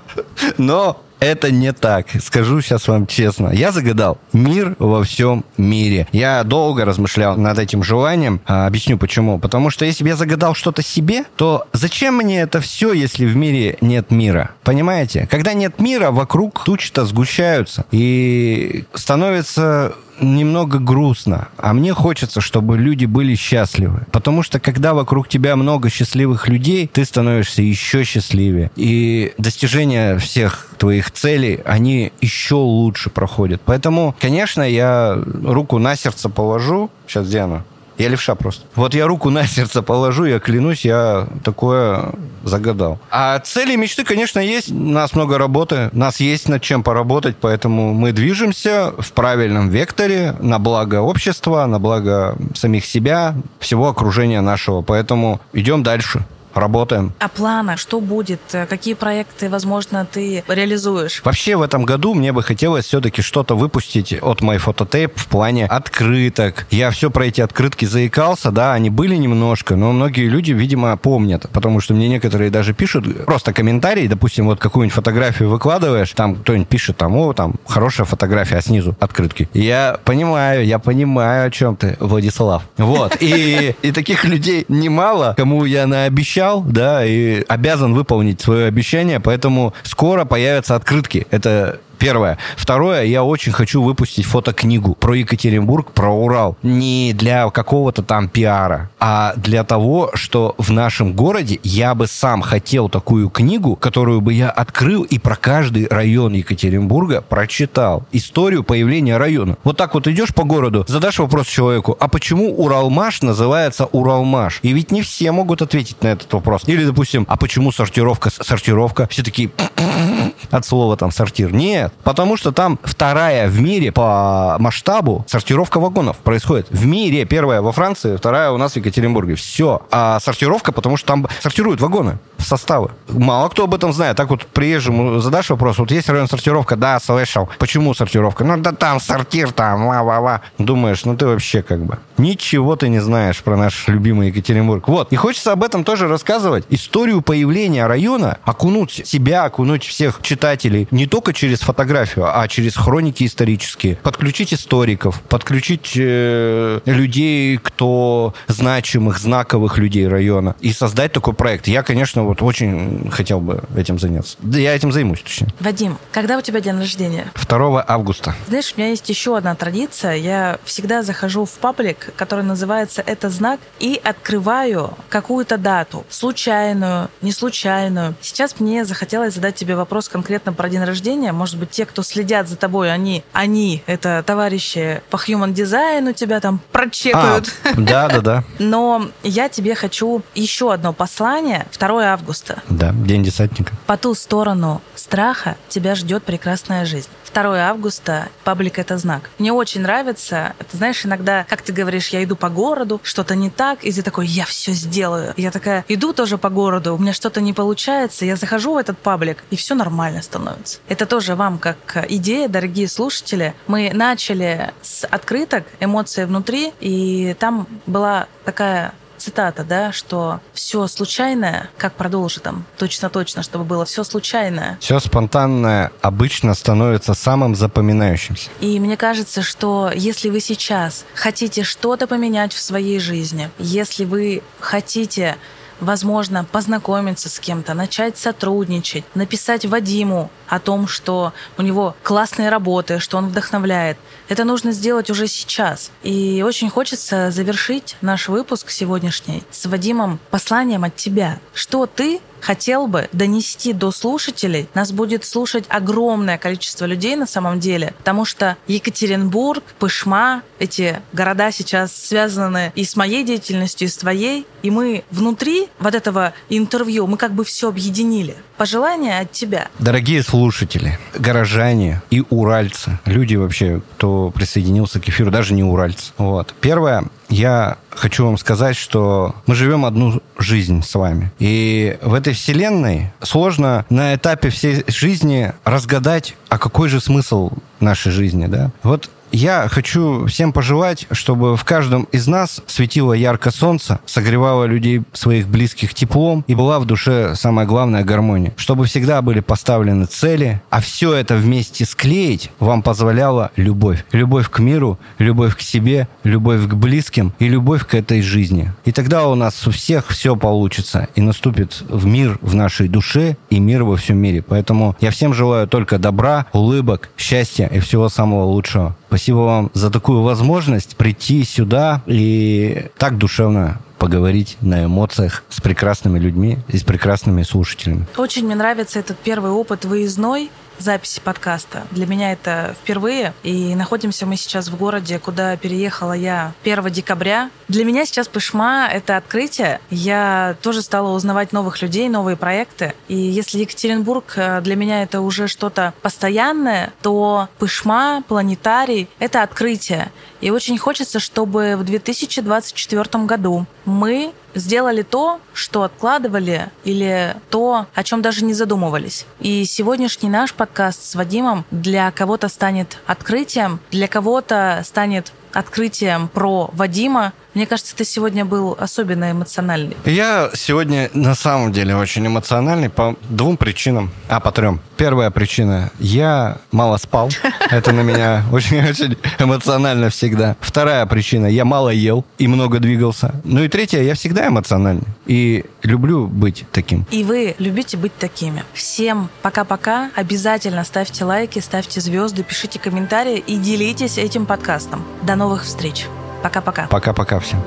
но 0.58 1.05
это 1.26 1.52
не 1.52 1.74
так. 1.74 2.08
Скажу 2.22 2.62
сейчас 2.62 2.88
вам 2.88 3.08
честно. 3.08 3.50
Я 3.50 3.72
загадал 3.72 4.18
мир 4.34 4.76
во 4.80 5.04
всем 5.04 5.44
мире. 5.58 6.08
Я 6.12 6.44
долго 6.44 6.86
размышлял 6.86 7.38
над 7.38 7.60
этим 7.60 7.84
желанием. 7.84 8.42
А, 8.46 8.68
объясню 8.68 8.98
почему. 8.98 9.40
Потому 9.40 9.70
что 9.70 9.86
если 9.86 10.04
бы 10.04 10.10
я 10.10 10.16
загадал 10.16 10.54
что-то 10.56 10.82
себе, 10.82 11.24
то 11.36 11.68
зачем 11.74 12.16
мне 12.16 12.42
это 12.42 12.62
все, 12.62 12.94
если 12.94 13.26
в 13.26 13.36
мире 13.36 13.78
нет 13.82 14.12
мира? 14.12 14.52
Понимаете? 14.64 15.28
Когда 15.30 15.54
нет 15.54 15.80
мира, 15.80 16.12
вокруг 16.12 16.64
тучи-то 16.64 17.06
сгущаются. 17.06 17.86
И 17.92 18.86
становится 18.94 19.96
немного 20.20 20.80
грустно, 20.80 21.50
а 21.58 21.74
мне 21.74 21.94
хочется, 21.94 22.42
чтобы 22.42 22.78
люди 22.78 23.06
были 23.06 23.36
счастливы. 23.36 24.06
Потому 24.12 24.44
что 24.44 24.60
когда 24.60 24.94
вокруг 24.94 25.28
тебя 25.28 25.56
много 25.56 25.90
счастливых 25.90 26.48
людей, 26.48 26.90
ты 26.92 27.06
становишься 27.06 27.62
еще 27.62 28.04
счастливее. 28.04 28.72
И 28.76 29.34
достижения 29.38 30.18
всех 30.18 30.68
твоих 30.78 31.12
целей, 31.12 31.60
они 31.66 32.12
еще 32.22 32.56
лучше 32.56 33.10
проходят. 33.10 33.62
Поэтому, 33.66 34.16
конечно, 34.20 34.62
я 34.62 35.18
руку 35.44 35.80
на 35.80 35.96
сердце 35.96 36.30
положу. 36.30 36.90
Сейчас 37.08 37.28
где 37.28 37.40
она? 37.40 37.64
Я 37.98 38.10
левша 38.10 38.36
просто. 38.36 38.66
Вот 38.76 38.94
я 38.94 39.08
руку 39.08 39.30
на 39.30 39.48
сердце 39.48 39.82
положу, 39.82 40.26
я 40.26 40.40
клянусь, 40.40 40.84
я 40.86 41.28
такое 41.44 42.12
загадал. 42.44 43.00
А 43.10 43.40
цели 43.40 43.74
и 43.74 43.78
мечты, 43.78 44.04
конечно, 44.04 44.40
есть. 44.40 44.72
У 44.72 44.76
нас 44.76 45.14
много 45.14 45.38
работы, 45.38 45.90
у 45.94 45.98
нас 45.98 46.20
есть 46.20 46.50
над 46.50 46.62
чем 46.62 46.84
поработать, 46.84 47.38
поэтому 47.40 47.94
мы 47.94 48.12
движемся 48.12 48.94
в 48.98 49.12
правильном 49.14 49.70
векторе 49.70 50.36
на 50.40 50.60
благо 50.60 51.02
общества, 51.02 51.66
на 51.66 51.80
благо 51.80 52.38
самих 52.54 52.86
себя, 52.86 53.36
всего 53.60 53.88
окружения 53.88 54.42
нашего. 54.42 54.82
Поэтому 54.82 55.40
идем 55.54 55.84
дальше 55.84 56.26
работаем. 56.56 57.14
А 57.20 57.28
планы, 57.28 57.78
что 57.78 58.00
будет? 58.00 58.40
Какие 58.70 58.94
проекты, 58.94 59.50
возможно, 59.50 60.08
ты 60.10 60.44
реализуешь? 60.48 61.22
Вообще 61.24 61.56
в 61.56 61.62
этом 61.62 61.84
году 61.84 62.14
мне 62.14 62.32
бы 62.32 62.44
хотелось 62.44 62.86
все-таки 62.86 63.22
что-то 63.22 63.56
выпустить 63.56 64.14
от 64.22 64.42
моей 64.42 64.60
фототейп 64.60 65.18
в 65.18 65.28
плане 65.28 65.66
открыток. 65.66 66.68
Я 66.72 66.92
все 66.92 67.10
про 67.10 67.26
эти 67.26 67.42
открытки 67.42 67.86
заикался, 67.86 68.52
да, 68.52 68.74
они 68.74 68.90
были 68.90 69.16
немножко, 69.16 69.76
но 69.76 69.92
многие 69.92 70.28
люди, 70.28 70.52
видимо, 70.52 70.96
помнят, 70.98 71.48
потому 71.52 71.82
что 71.82 71.94
мне 71.94 72.08
некоторые 72.08 72.50
даже 72.50 72.74
пишут 72.74 73.26
просто 73.26 73.54
комментарии, 73.54 74.08
допустим, 74.08 74.46
вот 74.46 74.60
какую-нибудь 74.60 74.96
фотографию 74.96 75.50
выкладываешь, 75.50 76.12
там 76.12 76.36
кто-нибудь 76.36 76.68
пишет, 76.68 76.98
там, 76.98 77.16
о, 77.18 77.34
там, 77.34 77.56
хорошая 77.68 78.06
фотография, 78.06 78.58
а 78.58 78.62
снизу 78.62 78.96
открытки. 79.00 79.50
Я 79.54 80.00
понимаю, 80.06 80.66
я 80.66 80.80
понимаю, 80.80 81.48
о 81.48 81.52
чем 81.52 81.76
ты, 81.76 81.98
Владислав. 82.00 82.64
Вот. 82.78 83.18
И, 83.20 83.76
и 83.82 83.92
таких 83.92 84.26
людей 84.26 84.66
немало, 84.70 85.34
кому 85.38 85.66
я 85.66 85.88
наобещал 85.88 86.45
пообещал, 86.46 86.64
да, 86.64 87.06
и 87.06 87.44
обязан 87.48 87.94
выполнить 87.94 88.42
свое 88.42 88.68
обещание, 88.68 89.20
поэтому 89.20 89.74
скоро 89.84 90.26
появятся 90.26 90.76
открытки. 90.76 91.28
Это 91.32 91.80
Первое. 91.98 92.38
Второе, 92.58 93.04
я 93.04 93.24
очень 93.24 93.52
хочу 93.52 93.82
выпустить 93.82 94.26
фотокнигу 94.26 94.96
про 94.96 95.16
Екатеринбург, 95.16 95.92
про 95.92 96.12
Урал. 96.12 96.58
Не 96.64 97.14
для 97.14 97.50
какого-то 97.50 98.04
там 98.04 98.28
пиара, 98.28 98.90
а 99.00 99.34
для 99.36 99.64
того, 99.64 100.12
что 100.14 100.56
в 100.58 100.72
нашем 100.72 101.14
городе 101.14 101.60
я 101.64 101.96
бы 101.96 102.08
сам 102.08 102.42
хотел 102.42 102.90
такую 102.90 103.30
книгу, 103.30 103.76
которую 103.76 104.22
бы 104.22 104.34
я 104.34 104.50
открыл 104.50 105.04
и 105.04 105.20
про 105.20 105.36
каждый 105.36 105.88
район 105.88 106.34
Екатеринбурга 106.34 107.22
прочитал. 107.22 108.04
Историю 108.12 108.64
появления 108.64 109.18
района. 109.18 109.58
Вот 109.64 109.78
так 109.78 109.94
вот 109.94 110.08
идешь 110.08 110.34
по 110.34 110.44
городу, 110.44 110.86
задашь 110.88 111.20
вопрос 111.20 111.48
человеку, 111.48 111.96
а 112.00 112.08
почему 112.08 112.56
Уралмаш 112.56 113.22
называется 113.22 113.86
Уралмаш? 113.86 114.60
И 114.62 114.74
ведь 114.74 114.92
не 114.92 115.02
все 115.02 115.32
могут 115.32 115.62
ответить 115.62 116.02
на 116.02 116.08
этот 116.08 116.32
вопрос. 116.34 116.64
Или, 116.66 116.86
допустим, 116.86 117.26
а 117.30 117.38
почему 117.38 117.72
сортировка 117.72 118.30
сортировка? 118.30 119.08
Все 119.10 119.24
такие 119.24 119.50
от 120.52 120.66
слова 120.66 120.98
там 120.98 121.12
сортир. 121.12 121.54
Нет, 121.54 121.85
нет, 121.86 121.94
потому 122.04 122.38
что 122.38 122.52
там 122.52 122.80
вторая 122.84 123.48
в 123.48 123.60
мире 123.62 123.92
по 123.92 124.58
масштабу 124.60 125.26
сортировка 125.28 125.80
вагонов 125.80 126.18
происходит. 126.18 126.68
В 126.70 126.86
мире 126.86 127.26
первая 127.26 127.62
во 127.62 127.72
Франции, 127.72 128.18
вторая 128.18 128.52
у 128.52 128.58
нас 128.58 128.74
в 128.74 128.78
Екатеринбурге. 128.78 129.36
Все. 129.36 129.82
А 129.92 130.20
сортировка, 130.20 130.72
потому 130.72 130.98
что 130.98 131.08
там 131.08 131.28
сортируют 131.42 131.82
вагоны 131.82 132.18
составы. 132.38 132.92
Мало 133.10 133.50
кто 133.50 133.64
об 133.64 133.74
этом 133.74 133.94
знает. 133.94 134.18
Так 134.18 134.30
вот 134.30 134.46
приезжему 134.46 135.20
задашь 135.20 135.50
вопрос, 135.50 135.78
вот 135.80 135.92
есть 135.92 136.10
район 136.10 136.28
сортировка? 136.28 136.76
Да, 136.76 137.00
слышал. 137.00 137.50
Почему 137.60 137.94
сортировка? 137.94 138.44
Ну 138.44 138.58
да 138.58 138.72
там 138.72 139.00
сортир, 139.00 139.52
там, 139.52 139.88
ла-ла-ла. 139.88 140.42
Думаешь, 140.58 141.06
ну 141.06 141.16
ты 141.16 141.26
вообще 141.26 141.62
как 141.62 141.84
бы 141.84 141.98
ничего 142.18 142.76
ты 142.76 142.90
не 142.90 143.00
знаешь 143.00 143.42
про 143.44 143.58
наш 143.58 143.88
любимый 143.88 144.28
Екатеринбург. 144.28 144.88
Вот. 144.88 145.12
И 145.12 145.16
хочется 145.16 145.52
об 145.52 145.64
этом 145.64 145.84
тоже 145.84 146.08
рассказывать. 146.08 146.66
Историю 146.70 147.22
появления 147.22 147.88
района, 147.88 148.38
окунуть 148.44 149.02
себя, 149.06 149.46
окунуть 149.46 149.84
всех 149.84 150.20
читателей 150.22 150.88
не 150.92 151.08
только 151.08 151.34
через 151.34 151.60
фотографии, 151.60 151.75
фотографию, 151.76 152.26
а 152.32 152.48
через 152.48 152.78
хроники 152.78 153.26
исторические. 153.26 153.98
Подключить 153.98 154.54
историков, 154.54 155.22
подключить 155.24 155.92
э, 155.98 156.80
людей, 156.86 157.58
кто 157.58 158.34
значимых, 158.48 159.20
знаковых 159.20 159.78
людей 159.78 160.08
района, 160.08 160.56
и 160.62 160.72
создать 160.72 161.12
такой 161.12 161.34
проект. 161.34 161.68
Я, 161.68 161.84
конечно, 161.84 162.24
вот 162.24 162.42
очень 162.42 163.10
хотел 163.12 163.42
бы 163.42 163.64
этим 163.76 164.00
заняться. 164.00 164.38
Да 164.42 164.58
я 164.58 164.74
этим 164.74 164.94
займусь, 164.94 165.22
точнее. 165.22 165.50
Вадим, 165.60 165.98
когда 166.14 166.38
у 166.38 166.42
тебя 166.42 166.62
день 166.62 166.78
рождения? 166.78 167.28
2 167.36 167.86
августа. 167.86 168.36
Знаешь, 168.48 168.74
у 168.76 168.80
меня 168.80 168.92
есть 168.92 169.10
еще 169.10 169.36
одна 169.36 169.54
традиция. 169.56 170.16
Я 170.16 170.60
всегда 170.64 171.04
захожу 171.04 171.44
в 171.44 171.52
паблик, 171.52 172.14
который 172.16 172.46
называется 172.46 173.04
«Это 173.06 173.30
знак», 173.30 173.60
и 173.80 174.00
открываю 174.02 174.94
какую-то 175.10 175.58
дату. 175.58 176.06
Случайную, 176.10 177.10
не 177.22 177.34
случайную. 177.34 178.16
Сейчас 178.22 178.62
мне 178.62 178.86
захотелось 178.86 179.34
задать 179.34 179.56
тебе 179.56 179.76
вопрос 179.76 180.08
конкретно 180.08 180.54
про 180.54 180.70
день 180.70 180.84
рождения. 180.84 181.34
Может 181.34 181.60
быть, 181.60 181.65
те, 181.72 181.86
кто 181.86 182.04
следят 182.04 182.48
за 182.48 182.56
тобой, 182.56 182.92
они, 182.92 183.24
они, 183.34 183.84
это 183.86 184.24
товарищи 184.26 185.02
по 185.10 185.18
human 185.18 185.54
дизайну 185.54 186.14
тебя 186.14 186.40
там 186.40 186.60
прочекают. 186.72 187.54
А, 187.64 187.74
да, 187.78 188.08
да, 188.08 188.22
да. 188.22 188.44
Но 188.60 189.08
я 189.24 189.50
тебе 189.50 189.76
хочу 189.76 190.22
еще 190.34 190.74
одно 190.74 190.94
послание. 190.94 191.66
2 191.78 192.04
августа. 192.06 192.62
Да, 192.70 192.92
День 192.94 193.24
десантника. 193.24 193.74
По 193.86 193.98
ту 193.98 194.14
сторону 194.16 194.82
страха 194.96 195.56
тебя 195.70 195.96
ждет 195.96 196.24
прекрасная 196.24 196.86
жизнь. 196.86 197.10
2 197.36 197.70
августа, 197.70 198.30
паблик 198.46 198.80
это 198.80 198.98
знак. 198.98 199.30
Мне 199.38 199.52
очень 199.52 199.82
нравится, 199.82 200.54
ты 200.72 200.78
знаешь, 200.78 201.06
иногда, 201.06 201.46
как 201.50 201.62
ты 201.62 201.74
говоришь, 201.74 202.10
я 202.10 202.24
иду 202.24 202.36
по 202.38 202.50
городу, 202.50 203.02
что-то 203.04 203.36
не 203.36 203.50
так, 203.50 203.84
и 203.84 203.92
ты 203.92 204.02
такой, 204.02 204.26
я 204.26 204.46
все 204.46 204.72
сделаю. 204.72 205.34
Я 205.36 205.52
такая, 205.52 205.84
иду 205.90 206.14
тоже 206.14 206.38
по 206.38 206.50
городу, 206.50 206.96
у 206.96 206.98
меня 206.98 207.14
что-то 207.14 207.42
не 207.42 207.52
получается, 207.52 208.26
я 208.26 208.38
захожу 208.38 208.74
в 208.74 208.78
этот 208.78 208.98
паблик, 208.98 209.44
и 209.50 209.58
все 209.58 209.76
нормально 209.76 210.22
становится. 210.22 210.80
Это 210.88 211.06
тоже 211.06 211.36
вам 211.36 211.60
как 211.60 212.06
идея, 212.10 212.48
дорогие 212.48 212.88
слушатели. 212.88 213.54
Мы 213.68 213.92
начали 213.94 214.74
с 214.82 215.06
открыток, 215.06 215.66
эмоции 215.80 216.24
внутри, 216.24 216.74
и 216.80 217.36
там 217.40 217.68
была 217.86 218.28
такая 218.46 218.94
цитата, 219.26 219.64
да, 219.64 219.92
что 219.92 220.40
все 220.54 220.88
случайное, 220.88 221.70
как 221.78 221.94
продолжи 221.94 222.40
там, 222.40 222.66
точно-точно, 222.78 223.42
чтобы 223.42 223.66
было 223.66 223.86
все 223.86 224.04
случайное. 224.04 224.78
Все 224.80 225.00
спонтанное 225.00 225.92
обычно 226.02 226.54
становится 226.54 227.14
самым 227.16 227.56
запоминающимся. 227.56 228.50
И 228.62 228.80
мне 228.80 228.98
кажется, 228.98 229.42
что 229.42 229.92
если 229.94 230.30
вы 230.30 230.40
сейчас 230.40 231.06
хотите 231.16 231.64
что-то 231.64 232.06
поменять 232.08 232.54
в 232.54 232.62
своей 232.62 233.00
жизни, 233.00 233.50
если 233.58 234.06
вы 234.06 234.44
хотите 234.60 235.38
возможно, 235.80 236.46
познакомиться 236.46 237.30
с 237.30 237.40
кем-то, 237.40 237.74
начать 237.74 238.18
сотрудничать, 238.18 239.04
написать 239.16 239.66
Вадиму 239.66 240.30
о 240.48 240.60
том, 240.60 240.88
что 240.88 241.34
у 241.58 241.62
него 241.62 241.96
классные 242.04 242.50
работы, 242.50 243.00
что 243.00 243.18
он 243.18 243.28
вдохновляет. 243.28 243.98
Это 244.30 244.44
нужно 244.44 244.72
сделать 244.72 245.10
уже 245.10 245.28
сейчас. 245.28 245.92
И 246.04 246.44
очень 246.46 246.70
хочется 246.70 247.32
завершить 247.32 247.98
наш 248.02 248.30
выпуск 248.30 248.70
сегодняшний 248.70 249.44
с 249.52 249.66
Вадимом 249.66 250.20
посланием 250.30 250.84
от 250.84 250.96
тебя. 250.96 251.40
Что 251.54 251.86
ты 251.86 252.20
хотел 252.46 252.86
бы 252.86 253.10
донести 253.12 253.74
до 253.74 253.92
слушателей. 253.92 254.70
Нас 254.76 254.92
будет 254.92 255.26
слушать 255.26 255.66
огромное 255.68 256.38
количество 256.38 256.86
людей 256.86 257.16
на 257.16 257.26
самом 257.26 257.60
деле, 257.60 257.96
потому 257.98 258.24
что 258.24 258.56
Екатеринбург, 258.68 259.64
Пышма, 259.80 260.44
эти 260.60 261.02
города 261.12 261.52
сейчас 261.52 261.92
связаны 261.96 262.72
и 262.76 262.86
с 262.86 262.96
моей 262.96 263.24
деятельностью, 263.24 263.88
и 263.88 263.92
с 263.92 263.98
твоей, 263.98 264.46
и 264.62 264.70
мы 264.70 265.04
внутри 265.10 265.70
вот 265.80 265.96
этого 265.96 266.34
интервью, 266.50 267.08
мы 267.08 267.18
как 267.18 267.34
бы 267.34 267.44
все 267.44 267.70
объединили. 267.70 268.36
Пожелания 268.58 269.20
от 269.20 269.32
тебя. 269.32 269.68
Дорогие 269.80 270.22
слушатели, 270.22 271.00
горожане 271.16 272.04
и 272.12 272.24
уральцы, 272.30 273.00
люди 273.06 273.36
вообще, 273.36 273.82
кто 273.96 274.30
присоединился 274.30 275.00
к 275.00 275.10
эфиру, 275.10 275.32
даже 275.32 275.54
не 275.56 275.64
уральцы. 275.64 276.14
Вот. 276.18 276.54
Первое, 276.62 277.06
я 277.30 277.78
хочу 277.90 278.26
вам 278.26 278.38
сказать, 278.38 278.76
что 278.76 279.36
мы 279.46 279.56
живем 279.56 279.86
одну 279.86 280.22
жизнь 280.38 280.84
с 280.84 280.96
вами. 280.96 281.32
И 281.40 281.98
в 282.02 282.14
этой 282.14 282.34
вселенной 282.34 283.12
сложно 283.22 283.86
на 283.90 284.16
этапе 284.16 284.50
всей 284.50 284.84
жизни 284.88 285.54
разгадать, 285.64 286.36
а 286.50 286.58
какой 286.58 286.90
же 286.90 287.00
смысл 287.00 287.52
нашей 287.80 288.12
жизни, 288.12 288.48
да? 288.48 288.72
Вот 288.84 289.10
я 289.36 289.68
хочу 289.68 290.26
всем 290.28 290.54
пожелать, 290.54 291.08
чтобы 291.12 291.58
в 291.58 291.64
каждом 291.66 292.04
из 292.14 292.26
нас 292.26 292.62
светило 292.68 293.12
ярко 293.12 293.52
солнце, 293.52 294.00
согревало 294.06 294.64
людей 294.64 295.02
своих 295.12 295.48
близких 295.48 295.94
теплом 295.94 296.46
и 296.48 296.56
была 296.56 296.80
в 296.80 296.86
душе 296.86 297.36
самая 297.36 297.66
главная 297.66 298.04
гармония. 298.04 298.54
Чтобы 298.56 298.86
всегда 298.86 299.22
были 299.22 299.42
поставлены 299.42 300.06
цели, 300.06 300.62
а 300.70 300.80
все 300.80 301.14
это 301.14 301.36
вместе 301.36 301.86
склеить 301.86 302.50
вам 302.60 302.82
позволяла 302.82 303.52
любовь. 303.58 304.06
Любовь 304.14 304.50
к 304.50 304.60
миру, 304.60 304.98
любовь 305.20 305.58
к 305.58 305.62
себе, 305.62 306.08
любовь 306.24 306.66
к 306.68 306.74
близким 306.74 307.34
и 307.38 307.50
любовь 307.50 307.86
к 307.86 307.94
этой 307.94 308.22
жизни. 308.22 308.72
И 308.86 308.94
тогда 308.94 309.28
у 309.28 309.36
нас 309.36 309.68
у 309.68 309.72
всех 309.72 310.08
все 310.08 310.38
получится 310.38 311.10
и 311.16 311.22
наступит 311.22 311.84
в 311.90 312.06
мир 312.06 312.38
в 312.42 312.56
нашей 312.56 312.88
душе 312.88 313.36
и 313.50 313.60
мир 313.60 313.84
во 313.84 313.98
всем 313.98 314.18
мире. 314.18 314.42
Поэтому 314.42 314.96
я 315.02 315.12
всем 315.12 315.34
желаю 315.34 315.68
только 315.68 316.00
добра, 316.00 316.46
улыбок, 316.54 317.10
счастья 317.18 317.68
и 317.68 317.80
всего 317.80 318.08
самого 318.08 318.46
лучшего. 318.46 318.96
Спасибо 319.08 319.25
вам 319.32 319.72
за 319.74 319.90
такую 319.90 320.22
возможность 320.22 320.96
прийти 320.96 321.44
сюда 321.44 322.02
и 322.06 322.88
так 322.98 323.18
душевно 323.18 323.80
поговорить 323.98 324.58
на 324.62 324.86
эмоциях 324.86 325.44
с 325.50 325.62
прекрасными 325.62 326.20
людьми 326.20 326.60
и 326.68 326.78
с 326.78 326.84
прекрасными 326.84 327.44
слушателями. 327.44 328.06
Очень 328.18 328.46
мне 328.46 328.56
нравится 328.56 329.00
этот 329.00 329.18
первый 329.18 329.52
опыт 329.52 329.86
выездной, 329.86 330.50
записи 330.80 331.22
подкаста. 331.24 331.88
Для 331.92 332.06
меня 332.06 332.32
это 332.32 332.76
впервые. 332.82 333.34
И 333.44 333.76
находимся 333.76 334.26
мы 334.26 334.36
сейчас 334.38 334.68
в 334.68 334.78
городе, 334.78 335.20
куда 335.20 335.58
переехала 335.58 336.14
я 336.14 336.54
1 336.64 336.90
декабря. 336.92 337.50
Для 337.68 337.84
меня 337.86 338.06
сейчас 338.06 338.28
Пышма— 338.28 338.90
это 338.92 339.18
открытие. 339.18 339.80
Я 339.90 340.56
тоже 340.62 340.82
стала 340.82 341.16
узнавать 341.16 341.52
новых 341.52 341.82
людей, 341.82 342.10
новые 342.10 342.38
проекты. 342.38 342.94
И 343.08 343.16
если 343.16 343.60
Екатеринбург 343.60 344.34
э, 344.36 344.62
для 344.62 344.76
меня 344.76 345.04
это 345.04 345.22
уже 345.22 345.48
что-то 345.48 345.94
постоянное, 346.02 346.94
то 347.02 347.50
Пышма, 347.60 348.24
планетарий— 348.28 349.10
это 349.20 349.44
открытие. 349.44 350.12
И 350.42 350.52
очень 350.52 350.78
хочется, 350.78 351.20
чтобы 351.20 351.76
в 351.78 351.84
2024 351.84 353.24
году 353.26 353.66
мы 353.86 354.34
сделали 354.56 355.04
то, 355.04 355.40
что 355.54 355.84
откладывали, 355.84 356.72
или 356.84 357.36
то, 357.50 357.86
о 357.94 358.04
чем 358.04 358.22
даже 358.22 358.44
не 358.44 358.54
задумывались. 358.54 359.26
И 359.40 359.66
сегодняшний 359.66 360.30
наш 360.30 360.54
подкаст 360.54 361.04
с 361.04 361.16
Вадимом 361.16 361.66
для 361.70 362.10
кого-то 362.12 362.50
станет 362.50 362.98
открытием, 363.06 363.80
для 363.92 364.08
кого-то 364.08 364.82
станет 364.84 365.32
открытием 365.54 366.28
про 366.28 366.70
Вадима. 366.74 367.34
Мне 367.56 367.66
кажется, 367.66 367.96
ты 367.96 368.04
сегодня 368.04 368.44
был 368.44 368.76
особенно 368.78 369.32
эмоциональный. 369.32 369.96
Я 370.04 370.52
сегодня 370.54 371.10
на 371.14 371.36
самом 371.36 371.72
деле 371.72 371.96
очень 371.96 372.28
эмоциональный 372.28 372.90
по 372.90 373.16
двум 373.30 373.56
причинам. 373.56 374.12
А, 374.28 374.42
по 374.42 374.52
трем. 374.52 374.82
Первая 374.98 375.32
причина. 375.32 375.90
Я 375.98 376.58
мало 376.74 376.98
спал. 376.98 377.30
Это 377.72 377.94
на 377.94 378.02
меня 378.02 378.44
очень-очень 378.52 379.18
эмоционально 379.40 380.10
всегда. 380.10 380.58
Вторая 380.60 381.06
причина. 381.06 381.46
Я 381.46 381.64
мало 381.64 381.90
ел 381.90 382.26
и 382.38 382.48
много 382.48 382.80
двигался. 382.80 383.34
Ну 383.46 383.64
и 383.64 383.70
третья. 383.70 384.02
Я 384.02 384.16
всегда 384.16 384.50
эмоциональный. 384.50 385.08
И 385.26 385.64
люблю 385.82 386.28
быть 386.28 386.66
таким. 386.74 387.06
И 387.10 387.24
вы 387.24 387.56
любите 387.58 387.96
быть 387.96 388.18
такими. 388.18 388.66
Всем 388.74 389.30
пока-пока. 389.42 390.12
Обязательно 390.16 390.84
ставьте 390.84 391.24
лайки, 391.24 391.60
ставьте 391.60 392.02
звезды, 392.02 392.44
пишите 392.44 392.80
комментарии 392.80 393.38
и 393.38 393.56
делитесь 393.56 394.18
этим 394.18 394.46
подкастом. 394.46 395.06
До 395.24 395.36
новых 395.38 395.64
встреч. 395.64 396.08
Пока-пока. 396.46 396.86
Пока-пока 396.88 397.40
всем. 397.40 397.60